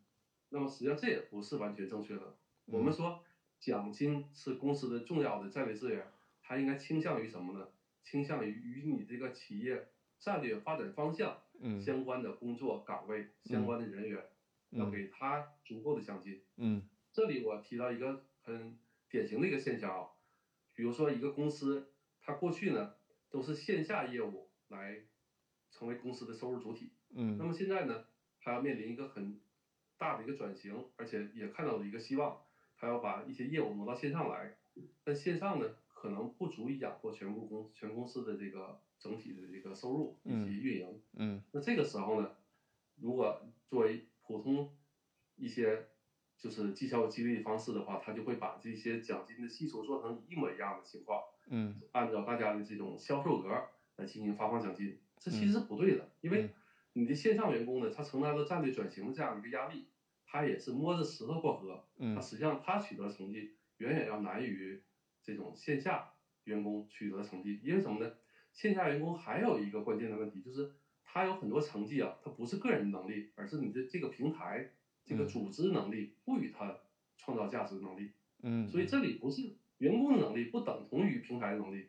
[0.50, 2.36] 那么实际上这也不是完全正确的。
[2.66, 3.22] 我们说
[3.58, 6.06] 奖金是公司的重要的战略资源，
[6.40, 7.68] 它应该倾向于什么呢？
[8.04, 9.88] 倾向于与你这个企业
[10.20, 11.42] 战略发展方向
[11.84, 14.24] 相关的工作岗位、相关的人员，
[14.70, 16.40] 要给他足够的奖金。
[16.56, 18.78] 嗯，这里我提到一个很
[19.10, 20.08] 典型的一个现象啊，
[20.72, 22.94] 比如说一个公司，它过去呢
[23.28, 24.48] 都是线下业务。
[24.68, 25.02] 来
[25.72, 28.04] 成为公司的收入主体，嗯，那么现在呢，
[28.38, 29.40] 还要面临一个很
[29.96, 32.42] 大的一个转型，而且也看到了一个希望，
[32.76, 34.54] 他要把一些业务挪到线上来，
[35.02, 42.30] 但线上呢，可能不足以养活全部公全公司的这个整体的这个收入以及运营，嗯，那这个时候呢，
[42.96, 44.76] 如果作为普通
[45.36, 45.88] 一些
[46.36, 53.68] 就是绩效激励方式的话，他就会把这些奖金的系数做成一模一样的情况，嗯，按照大家的这种销售额。
[53.96, 56.50] 来进行发放奖金，这其实是不对的，因为
[56.94, 59.86] 你的线上员工呢，他承担了战略转型的这样一个压力，
[60.26, 64.82] 他也是摸着石头过河，他实际上他取得成绩远远要难于
[65.22, 66.10] 这种线下
[66.42, 68.12] 员工取得成绩，因为什么呢？
[68.52, 70.72] 线下员工还有一个关键的问题，就是
[71.04, 74.72] 他有很多成绩啊，他不是个人能力，而是你的这个平台、
[75.04, 76.76] 这个组织能力赋予他
[77.16, 78.10] 创造价值的能力，
[78.42, 81.86] 嗯，所以这里不是员工的能力不等同于平台的能力，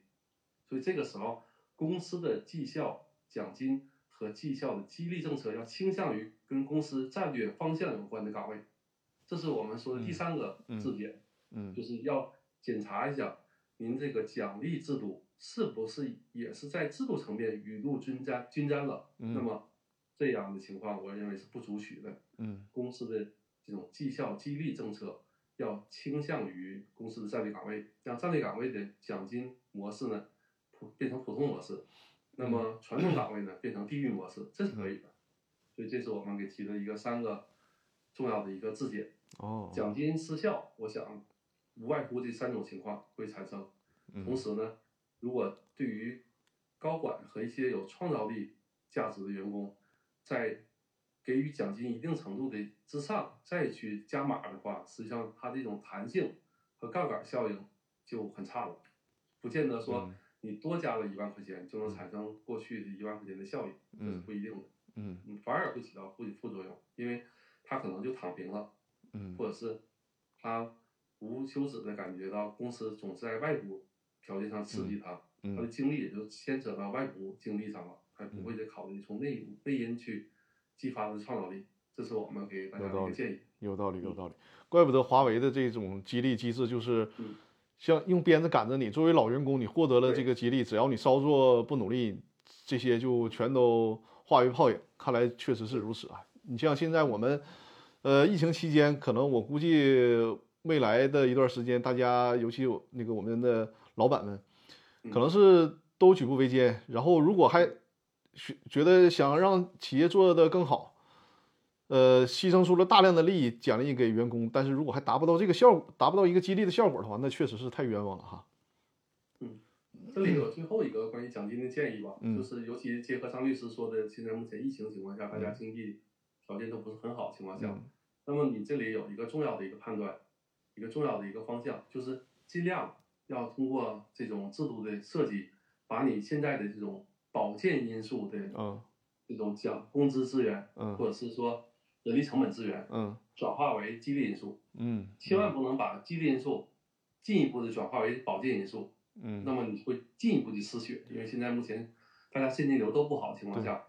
[0.70, 1.44] 所以这个时候。
[1.76, 3.04] 公司的绩效
[3.34, 8.64] 奖金和绩效的激励政策要倾向于跟公司战略方向有关的岗位，
[9.26, 11.20] 这是我们说的第三个质检，
[11.50, 12.32] 嗯，就是要
[12.62, 13.36] 检查一下
[13.78, 19.68] 您这个奖励制度是不是也是在制度层面雨露均沾均沾了，那么
[20.16, 23.32] 这样的情况我认为是不足取的，嗯，公司的
[23.66, 25.20] 这种绩效激励政策
[25.58, 30.28] 要倾向于公司的战略岗位，让战略岗位的奖金模式呢。
[30.76, 31.84] 普变成普通模式，
[32.36, 35.10] 那么传统岗位呢变成地域模式，这是可以的。
[35.76, 37.48] 所以这是我们给提的一个三个
[38.14, 39.12] 重要的一个质检。
[39.40, 41.26] 哦，奖金失效，我想
[41.76, 43.68] 无外乎这三种情况会产生。
[44.24, 44.78] 同时呢，
[45.20, 46.24] 如果对于
[46.78, 48.54] 高管和一些有创造力
[48.92, 49.76] 价值的员工，
[50.22, 50.60] 在
[51.24, 56.36] 给予奖金一定程度的之上再去加码的话，实际上它这种弹性
[56.78, 57.66] 和杠杆效应
[58.06, 58.78] 就很差了，
[59.42, 60.14] 不见得说
[60.46, 64.58] 你多加了一万块钱就能产生过去的一万块钱的效益，这是不一定的。
[64.96, 67.24] 嗯，反而会起到负副作用，因为
[67.64, 68.70] 他可能就躺平了，
[69.14, 69.80] 嗯，或者是
[70.38, 70.76] 他
[71.20, 73.86] 无休止的感觉到公司总是在外部
[74.22, 80.30] 条件上刺激他，他的精力也就牵扯到外部精力上了，他不会再考虑从内内因去
[80.78, 81.66] 激发的创造力，
[81.96, 83.40] 这是我们给大家的一个建议。
[83.60, 84.34] 有道理，有道理，
[84.68, 87.10] 怪不得华为的这种激励机制就是
[87.84, 92.18] 像用鞭子赶着你，作为老员工，你获得了这个激励，只要你稍作不努力，
[92.66, 94.02] 这些就全都。
[94.26, 96.16] 化为泡影，看来确实是如此啊！
[96.44, 97.40] 你像现在我们，
[98.04, 100.02] 呃，疫情期间，可能我估计
[100.62, 104.40] 未来的一段时间，大家尤其那个我们的老板们，
[105.12, 106.82] 可能是都举步维艰。
[106.88, 107.66] 然后，如果还
[108.34, 110.93] 觉觉得想让企业做得更好，
[111.94, 118.48] 呃，牺牲出了大量的利益奖励给员工，但是如果还达不到这个效果，达不到一个激励的效果的话，那确实是太冤枉了哈。
[119.42, 119.60] 嗯
[120.16, 126.00] 这里有最后一个关于奖金的建议吧，就是尤其结合张律师说的，现在目前疫情情况下，大家经济
[126.48, 127.78] 条件都不是很好情况下，
[128.26, 130.16] 那么你这里有一个重要的一个判断，
[130.74, 132.96] 一个重要的一个方向，就是尽量
[133.28, 135.50] 要通过这种制度的设计，
[135.86, 138.40] 把你现在的这种保健因素的
[139.28, 140.68] 这种奖工资资源，
[140.98, 141.66] 或者是说
[142.04, 146.70] 人力成本资源，嗯转化为激励因素，嗯千万不能把激励因素
[147.22, 148.92] 进一步的转化为保健因素。
[149.22, 151.88] 嗯，那么你会进一步的失血，因为现在目前
[152.32, 153.86] 大家现金流都不好的情况下，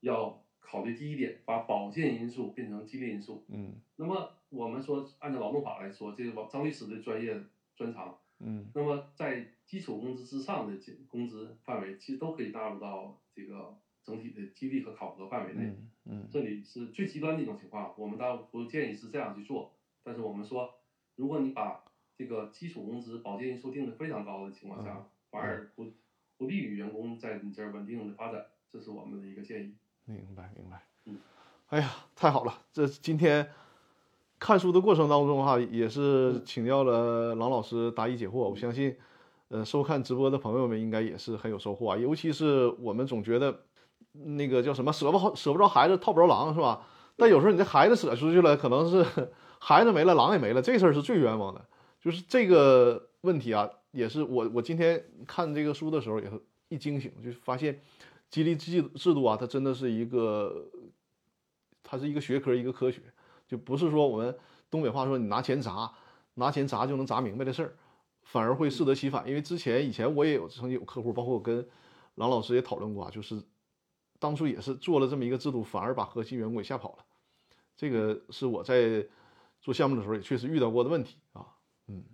[0.00, 3.42] 要考虑第一点，把保健因素变成激励因素。
[3.48, 7.34] 嗯，那么我们说按照劳动法来说，这个张律师的专业
[7.74, 15.64] 专长，嗯，那么在基础工资之上的工资范围，其实都可以纳入到这个整体的激励和考核范围内。
[15.64, 15.88] 嗯，
[16.30, 19.72] 这里是最极端的一种情况，我们倒不建议是这样去做，
[20.04, 20.74] 但是我们说，
[21.16, 21.82] 如果你把
[22.16, 25.86] 这个基础工资保健因素定的非常高的情况下，反而不
[26.38, 29.74] 不利于员工在你这儿稳定的发展，这是我们的一个建议。
[30.04, 30.82] 明白，明白。
[31.06, 31.18] 嗯，
[31.68, 32.62] 哎呀，太好了！
[32.72, 33.48] 这今天
[34.38, 38.48] 看书的过程当中哈，也是请教了郎老师答疑解惑。
[38.48, 38.96] 我相信，
[39.48, 41.96] 呃，收看直播的朋友们应该也是很有收获啊。
[41.96, 43.64] 尤其是我们总觉得
[44.24, 46.86] 那个叫什么舍不好舍不着孩子套不着狼是吧？
[47.16, 49.04] 但有时候你这孩子舍出去了，可能是
[49.58, 51.64] 孩子没了，狼也没了，这事儿是最冤枉的。
[52.00, 57.80] 就是这个问题啊，也是我我今天看这个书的时候，也是一惊醒，就发现
[58.28, 60.66] 激励制制度啊，它真的是一个，
[61.82, 63.00] 它是一个学科，一个科学，
[63.48, 64.36] 就不是说我们
[64.70, 65.90] 东北话说你拿钱砸，
[66.34, 67.74] 拿钱砸就能砸明白的事儿，
[68.22, 69.26] 反而会适得其反。
[69.26, 71.66] 因为之前以前我也有曾经有客户，包括我跟
[72.16, 73.42] 郎老师也讨论过啊，就是
[74.18, 77.04] 当初也是做了这么一个制度，反而把核心员工给吓跑了。
[77.76, 79.06] 这个是我在
[79.60, 81.46] 做项目的时候也确实遇到过的问题啊。
[81.88, 82.04] 嗯，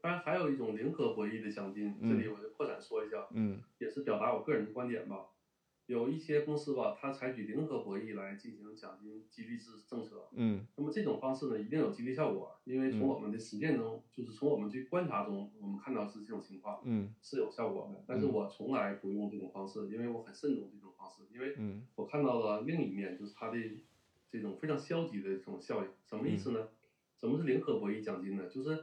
[0.00, 5.26] 当然还有一种零和博弈的奖金，这里我就扩展说一下，嗯，也是表达我个人的观点吧。
[5.90, 18.04] 有一些公司吧，它采取零和博弈来进行奖金激励制政策，嗯，那么这种方式呢，一定有激励效果，因为从我们的实践中，就是从我们去观察中，我们看到是这种情况，嗯，是有效果的。
[18.06, 21.56] 但是我从来不用这种方式，因为我很慎重这种方式，因为
[21.96, 23.58] 我看到了另一面，就是它的
[24.30, 25.90] 这种非常消极的这种效应。
[26.06, 26.68] 什么意思呢？
[27.18, 28.46] 什么是零和博弈奖金呢？
[28.46, 28.76] 就是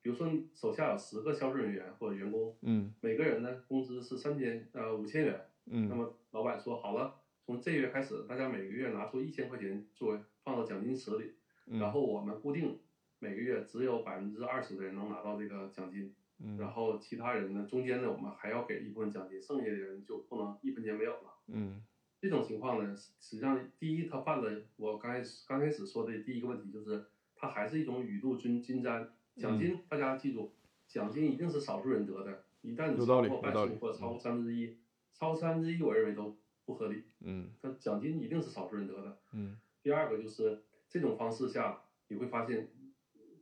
[0.00, 7.14] 比如说你手下有十个销售人员或者员工，嗯，每个人呢工资是三千呃五千元，嗯，那么老板说好了，
[7.46, 11.34] 从这月开始，大家每个月拿出一千块钱作为放到奖金池里，
[11.78, 12.80] 然后我们固定
[13.20, 21.80] 每个月只有百分之二十的人能拿到这个奖金，嗯，然后其他人呢中间呢我们还要给一部分奖金，剩下的人就不能一分钱没有了，嗯，
[22.18, 27.06] 这种情况呢，实际上第一他犯了我刚开始刚开始说的第一个问题就是。
[27.36, 30.52] 他还是一种雨露均均沾，奖金大家记住，
[30.86, 34.78] 奖金一定是少数人得的，一旦你超过半数或超过三分之一，
[35.14, 36.36] 超三分之一我认为都
[36.66, 37.04] 不合理。
[37.20, 39.16] 嗯，它奖金一定是少数人得的。
[39.32, 39.56] 嗯。
[39.82, 42.68] 第二个就是这种方式下，你会发现，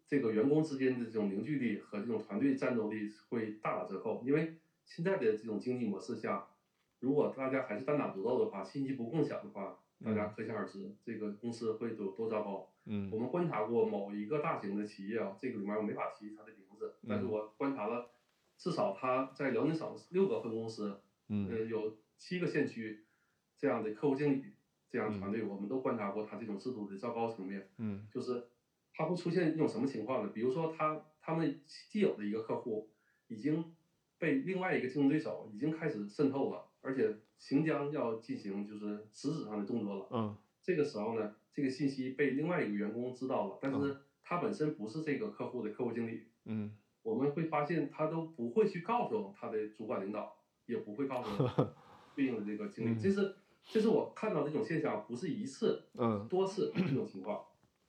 [0.07, 4.23] 这个员工之间的这种凝聚力和这种团队战斗力会大打折扣。
[4.25, 6.47] 因为现在的这种经济模式下，
[7.01, 12.69] 如果大家还是单打独斗的话，信息不共享的话，大家可想而知，这个公司会有多糟糕。
[12.85, 18.11] 嗯，我们观察过某一个大型的企业啊，这个里面我没法提它的名字，但是我观察了，
[18.59, 23.05] 至少它在辽宁省六个分公司嗯呃，有七个县区
[23.57, 24.55] 这样的客户经理
[24.89, 27.69] 这样的团队，我们都观察过他这种制度的糟糕层面。
[27.79, 28.49] 嗯就是
[28.95, 30.31] 他会出现一种什么情况呢？
[30.35, 32.91] 比如说他他们既有的一个客户
[33.29, 33.75] 已经
[34.19, 40.09] 被另外一个竞争对手已经开始渗透了，而且行将要进行就是实质上的动作了。
[40.11, 50.37] 嗯这个时候呢，这个信息被另外一个员工知道了，但嗯是他本身不是这个客户的客户经理，嗯我们会发现他都不会去告诉他的主管领导，
[50.73, 51.49] 也不会告诉
[52.17, 52.91] 对应的这个经理。
[52.91, 57.45] 嗯这是这是我看到这种现象，不是一次，嗯多次这种情况。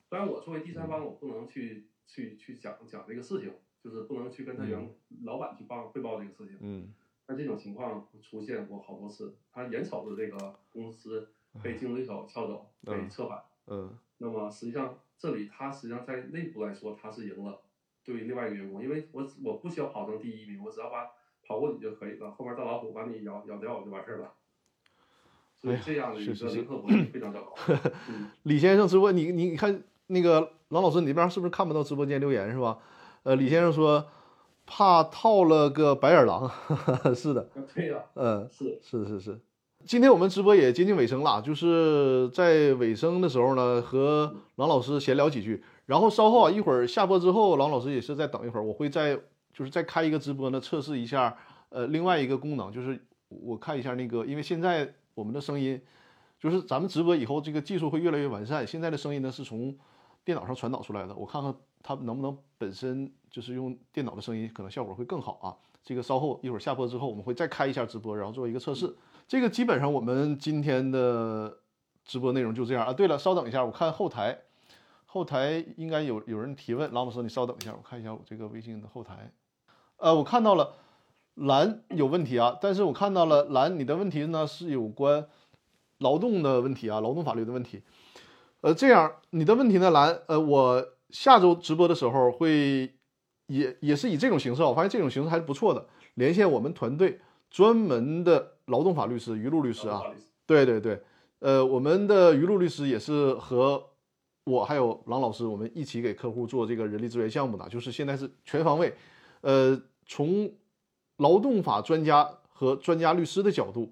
[0.10, 3.52] 当然，我作为第三方，我不能去去去讲讲这个事情，
[3.84, 6.58] 就是不能去跟他原、老板去报汇报这个事情。
[6.62, 6.94] 嗯
[7.26, 11.30] 但这种情况出现过好多次，他眼瞅着这个公司
[11.64, 17.62] 被竞争对手撬走、嗯被策反，嗯那么实际上这里他实际上在内部来说他是赢了，
[18.04, 21.10] 对于另外一个员工，因为我我不需要跑成第一名，我只要把
[21.48, 24.32] 跑过你就可以了，后面大老虎把你咬咬掉就完事儿了。
[25.56, 27.54] 所以这样的一个零和博弈非常糟糕。
[28.10, 32.78] 嗯李先生直播，你你看那个郎老师，你那边是不是看不到直播间留言是吧？
[33.24, 34.06] 呃，李先生说
[34.66, 36.52] 怕套了个白眼狼，
[37.16, 39.40] 是的，对呀、嗯，是是是是。
[39.86, 49.20] 今天我们直播也接近尾声了，就是在尾声的时候呢，和郎老师闲聊几句，然后稍后啊一会儿下播之后，郎老师也是再等一会儿，我会再
[49.54, 51.38] 就是再开一个直播呢，测试一下
[51.70, 53.00] 呃另外一个功能，就是
[53.30, 55.82] 我看一下那个，因为现在我们的声音
[56.40, 59.78] 就是咱们直播以后这个技术会越来越完善，现在的声音呢是从
[60.26, 65.56] 电脑上传导出来的，我看看它能不能本身就是用电脑的声音，可能效果会更好啊。
[65.84, 68.96] 这个稍后一会儿下播之后，我们会再开一下直播，然后做一个测试。
[69.28, 71.58] 这个基本上我们今天的
[72.06, 72.94] 直播内容就这样啊。
[72.94, 74.40] 对了，稍等一下，我看后台，
[75.06, 79.30] 后台应该有有人提问，郎老师你稍等一下，我看一下我这个微信的后台。
[80.04, 80.74] 呃，我看到了
[81.36, 85.26] 蓝有问题啊，但是我看到了蓝你的问题呢是有关
[86.00, 87.82] 劳动的问题啊，劳动法律的问题。
[88.60, 92.94] 呃，这样你的问题呢，蓝，呃，我下周直播的时候会
[93.48, 95.86] 也也是以这种形式啊，我发现这种形式还是不错的，
[96.16, 100.02] 连线我们团队专门的劳动法律师于露律师啊，
[100.46, 101.02] 对对对，
[101.40, 103.82] 呃，我们的于露律师也是和
[104.44, 108.94] 我还有郎老师，我们一起给客户做这个人力资源项目的，就是现在是全方位，
[109.42, 110.52] 呃，从
[111.18, 113.92] 劳动法专家和专家律师的角度，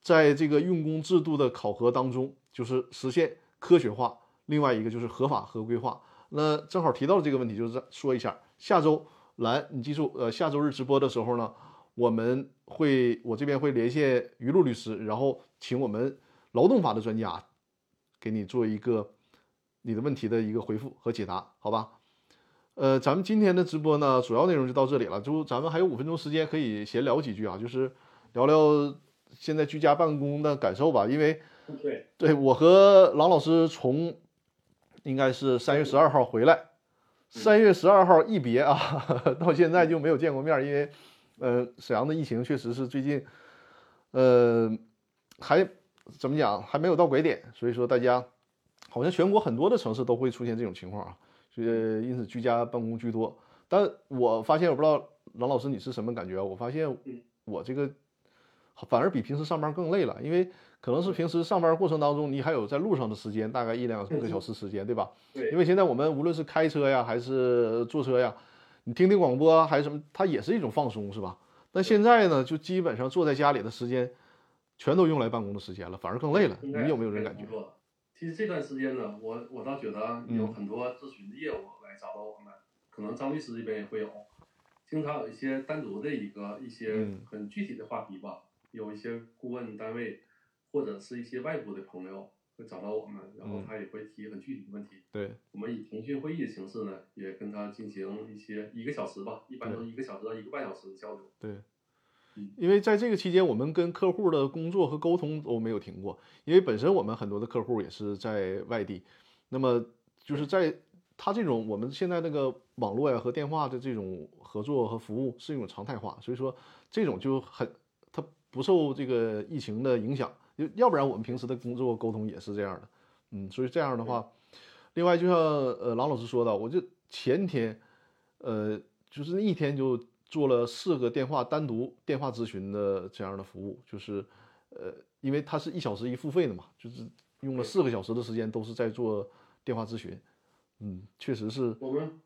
[0.00, 6.00] 在这个用工制度的考核当中，就是实现科学化，另外一个就是合法合规化。
[6.30, 11.52] 那正好提到了这个问题，就是说一下，下周来，你记住，呃，下周日直播的时候呢，
[11.94, 16.18] 我们会我这边会连线于路律师，然后请我们
[16.52, 17.44] 劳动法的专家
[18.20, 19.14] 给你做一个
[19.82, 21.99] 你的问题的一个回复和解答，好吧？
[22.80, 27.92] 呃，咱们今天的直播呢，主要内容就到这里了，就咱们还有五分钟时间可以闲聊几句啊，就是
[28.32, 28.56] 聊聊
[29.34, 31.42] 现在居家办公的感受吧，因为
[31.82, 34.16] 对，对我和郎老师从
[35.02, 36.58] 应该是三月十二号回来，
[37.28, 38.78] 三月十二号一别啊，
[39.38, 40.88] 到现在就没有见过面，因为
[41.38, 43.22] 呃沈阳的疫情确实是最近
[44.12, 44.74] 呃
[45.38, 45.68] 还
[46.18, 48.24] 怎么讲还没有到拐点，所以说大家
[48.88, 51.14] 好像全国很多的城市都会出现这种情况啊，
[51.50, 53.36] 所以因此居家办公居多。
[53.68, 56.42] 但我发现我不知道郎老师你是什么感觉啊？
[56.42, 56.96] 我发现
[57.44, 57.88] 我这个
[58.88, 65.10] 反而比平时上班更累了，因为可能是平时上班过程当中，你还有在路上的时间，大概一两个小时时间，对吧？
[65.32, 68.34] 对因为现在我们无论是开车呀，还是坐车呀，
[68.84, 71.36] 你听听广播啊还是什么，它也是一种放松，是吧？
[71.70, 74.10] 但现在呢，就基本上坐在家里的时间，
[74.78, 76.58] 全都用来办公的时间了，反而更累了。
[76.62, 77.44] 你有没有这种感觉
[78.20, 82.52] 其实这段时间呢，我我倒觉得有很多咨询的业务来找到我们，
[82.90, 84.12] 可能张律师这边也会有，
[84.86, 87.22] 经常有一些单独的一个一些嗯。
[87.24, 88.42] 很具体的话题吧，
[88.72, 90.20] 有一些顾问单位
[90.70, 93.64] 或者是一些外部的朋友会找到我们，然后嗯。
[93.66, 94.96] 他也会提很具体的问题。
[95.10, 101.32] 对，我们以腾讯会议的形式呢，也跟他进行一些一个小时吧，一般都是一个小时到一个半小时的交流。
[101.38, 101.52] 对。
[101.52, 101.64] 嗯，
[102.56, 109.02] 因为在这个期间，我们跟客户的工作和沟通都没有停过，因为本身我们很多的客户也是在外地，
[109.48, 109.84] 那么
[110.24, 110.74] 就是在
[111.16, 116.54] 他这种我们现在那个网络呀和电话的这种合作和服务是一种常态化，所以说
[116.90, 117.70] 这种就很
[118.10, 122.88] 它不受这个疫情的影响，要要不然我们平时的工作沟通也是这样的，
[123.32, 124.26] 嗯，所以这样的话，
[124.94, 127.78] 另外就像呃郎老师说的，我就前天
[128.38, 130.00] 呃就是那一天就
[130.30, 134.24] 做了四个电话单独电话咨询的这样的服务，就是
[134.70, 137.04] 呃因为它是一小时一付费的嘛，就是
[137.40, 139.28] 用了四个小时的时间都是在做
[139.64, 140.18] 电话咨询，
[140.78, 142.20] 嗯，确实是，我们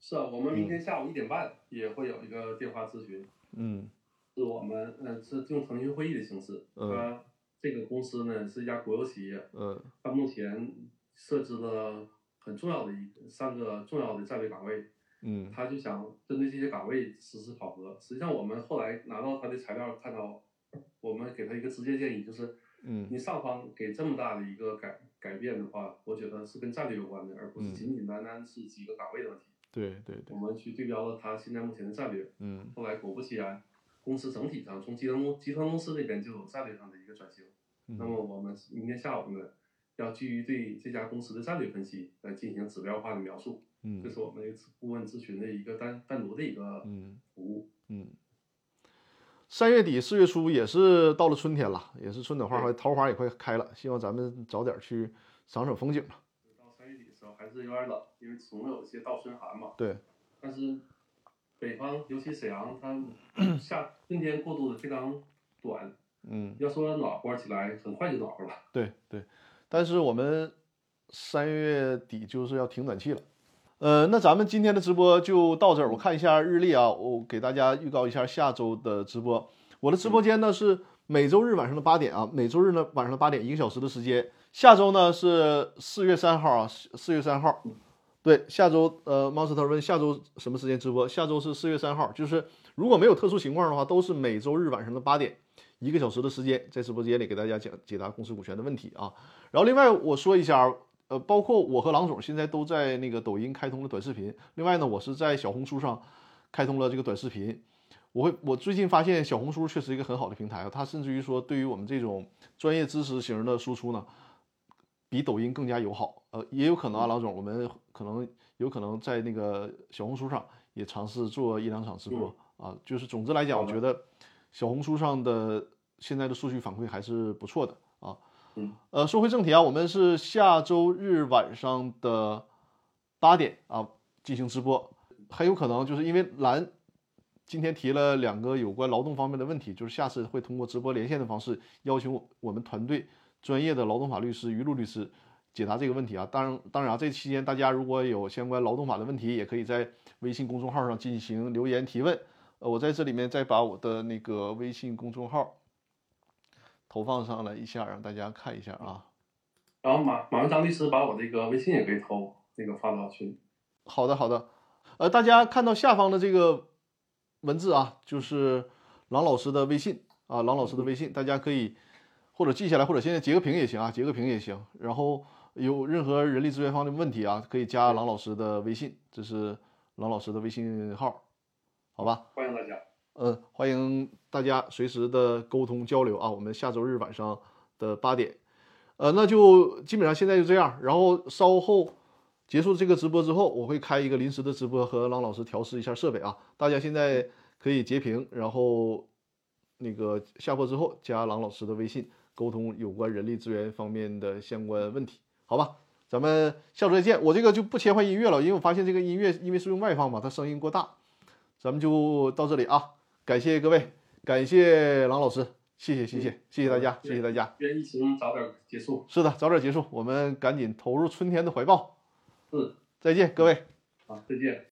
[0.00, 3.26] 是啊，我们明天下午一点半也会有一个电话咨询。
[3.54, 3.90] 嗯
[4.34, 6.90] 是我们呃是用腾讯会议的形式，嗯。
[6.90, 7.24] 它
[7.60, 9.78] 这个公司呢是一家国有企业，嗯。
[10.02, 10.74] 它目前
[11.14, 12.06] 设置了
[12.38, 14.86] 很重要的一三个重要的战略岗位，
[15.22, 17.96] 嗯他就想针对这些岗位实施考核。
[18.00, 20.42] 实际上，我们后来拿到他的材料，看到
[21.00, 29.46] 我们给他一个直接建议，就是嗯你上方给这么大的一个改改变的话，我觉得是跟战略有关的，而不是嗯仅仅单单是几个岗位的问题。
[29.70, 33.62] 对对对我，们去对标了他现在目前的战略，嗯后来果不其然，
[34.02, 37.44] 公司整体上从集团公集团公司这边就有战略上的一个转型。
[37.86, 39.48] 那么嗯我们明天下午呢，
[39.96, 47.68] 要基于对这家公司的战略分析来进行指标化的描述，这嗯是我们顾问咨询的一个单单独的一个嗯服务。
[47.88, 48.08] 嗯。
[49.48, 55.12] 三月底四月初也是到了春天了，也是春暖花开，桃花也快开了，希望咱们早点去
[55.46, 56.22] 赏赏风景吧。
[56.58, 59.72] 到三月底的时候还是有点冷，因为总有一些倒春寒嘛。
[59.76, 59.98] 对，
[60.40, 60.78] 但是
[61.58, 62.98] 北方，尤其沈阳，它
[63.60, 65.22] 夏春天过渡的非常
[65.60, 65.94] 短。
[66.22, 68.54] 嗯，要说暖和起来，很快就暖和了。
[68.72, 69.22] 对对，
[69.68, 70.50] 但是我们
[71.10, 73.20] 三月底就是要停暖气了。
[73.82, 75.90] 呃，那咱们今天的直播就到这儿。
[75.90, 79.50] 我看一下日历啊，我给大家预告一下下周的直播。
[79.80, 80.78] 我的直播间呢是
[81.08, 84.24] 每周日晚上的八点啊，每周日呢晚上的八点，一个小时的时间。
[84.52, 87.60] 下周呢是四月三号啊，四月三号。
[88.22, 91.08] 对，下周呃，猫石头问下周什么时间直播？
[91.08, 92.44] 下周是四月三号，就是
[92.76, 95.36] 如果没有特殊情况的话，都是每周日晚上的八点，
[95.80, 99.10] 一个小时的时间，在直播间里给大家讲解答公司股权的问题啊。
[99.50, 100.72] 然后另外我说一下，
[101.12, 106.00] 呃，包括我和郎总现在都在那个抖音开通了短视频，另外呢，我是在小红书上
[106.50, 107.62] 开通了这个短视频。
[108.12, 114.02] 我会，我最近发现小红书确实一个很好的平台啊，它甚至于说对于我们这种专业知识型的输出呢，
[115.10, 116.22] 比抖音更加友好。
[116.30, 120.42] 呃，也有可能啊，郎总，我们可能有可能在那个小红书上
[120.72, 122.74] 也尝试做一两场直播啊。
[122.86, 123.94] 就是总之来讲，我觉得
[124.50, 125.62] 小红书上的
[125.98, 127.91] 现在的数据反馈还是不错的啊。
[128.90, 132.44] 呃，说回正题啊，我们是下周日晚上的
[133.18, 133.88] 八点啊
[134.22, 134.90] 进行直播，
[135.30, 136.70] 很有可能就是因为蓝
[137.46, 143.06] 今天提了两个有关劳动方面的问题，就是下次会通过直播连线的方式邀请我我们团队
[143.40, 145.10] 专业的劳动法律师于露律师
[145.52, 146.26] 解答这个问题啊。
[146.30, 149.88] 当然，当然啊，这期间大家如果有相关劳动法的问题，也可以在
[150.20, 152.18] 微信公众号上进行留言提问。
[152.58, 155.54] 呃，我在这里面再把我的那个微信公众号
[156.92, 159.06] 投放上来一下，让大家看一下啊。
[159.80, 163.40] 然后马马上张律师把我这个微信也可以投那个发到群。
[163.86, 164.50] 好的，好的。
[164.98, 166.68] 呃，大家看到下方的这个
[167.40, 168.68] 文字啊，就是
[169.08, 171.74] 郎老师的微信啊，郎老师的微信，大家可以
[172.32, 174.62] 或者记下来，或者现在截个屏也行啊，截个屏也行。
[174.78, 175.24] 然后
[175.54, 179.56] 有任何人力资源方面的问题啊，可以加郎老师的微信，这是
[179.94, 181.24] 郎老师的微信号，
[181.94, 182.26] 好吧？
[182.34, 182.91] 欢迎大家。
[183.14, 186.30] 嗯，欢迎大家随时的沟通交流啊。
[186.30, 187.38] 我们下周日晚上
[187.78, 188.34] 的八点，
[188.96, 190.78] 呃，那就基本上现在就这样。
[190.82, 191.92] 然后稍后
[192.46, 196.36] 结束这个直播之后，我会开一个临时的直播和郎老师调试一下设备啊。
[196.56, 199.06] 大家现在可以截屏，然后
[199.78, 205.72] 那个下播之后加郎老师的微信沟通有关人力资源方面的相关问题，好吧？
[206.08, 207.22] 咱们下周再见。
[207.22, 210.88] 我这个就不切换音乐了，因为我发现这个音乐因为是用外放嘛，它声音过大。
[211.58, 212.90] 咱们就到这里啊。
[213.24, 213.92] 感谢各位，
[214.24, 215.46] 感谢郎老师，
[215.78, 217.54] 谢谢谢谢谢谢大家，谢谢大家。
[217.58, 219.06] 愿疫情早点结束。
[219.08, 221.96] 是的，早点结束，我们赶紧投入春天的怀抱。
[222.50, 223.64] 是，再见，各位。
[224.06, 224.66] 好，再见。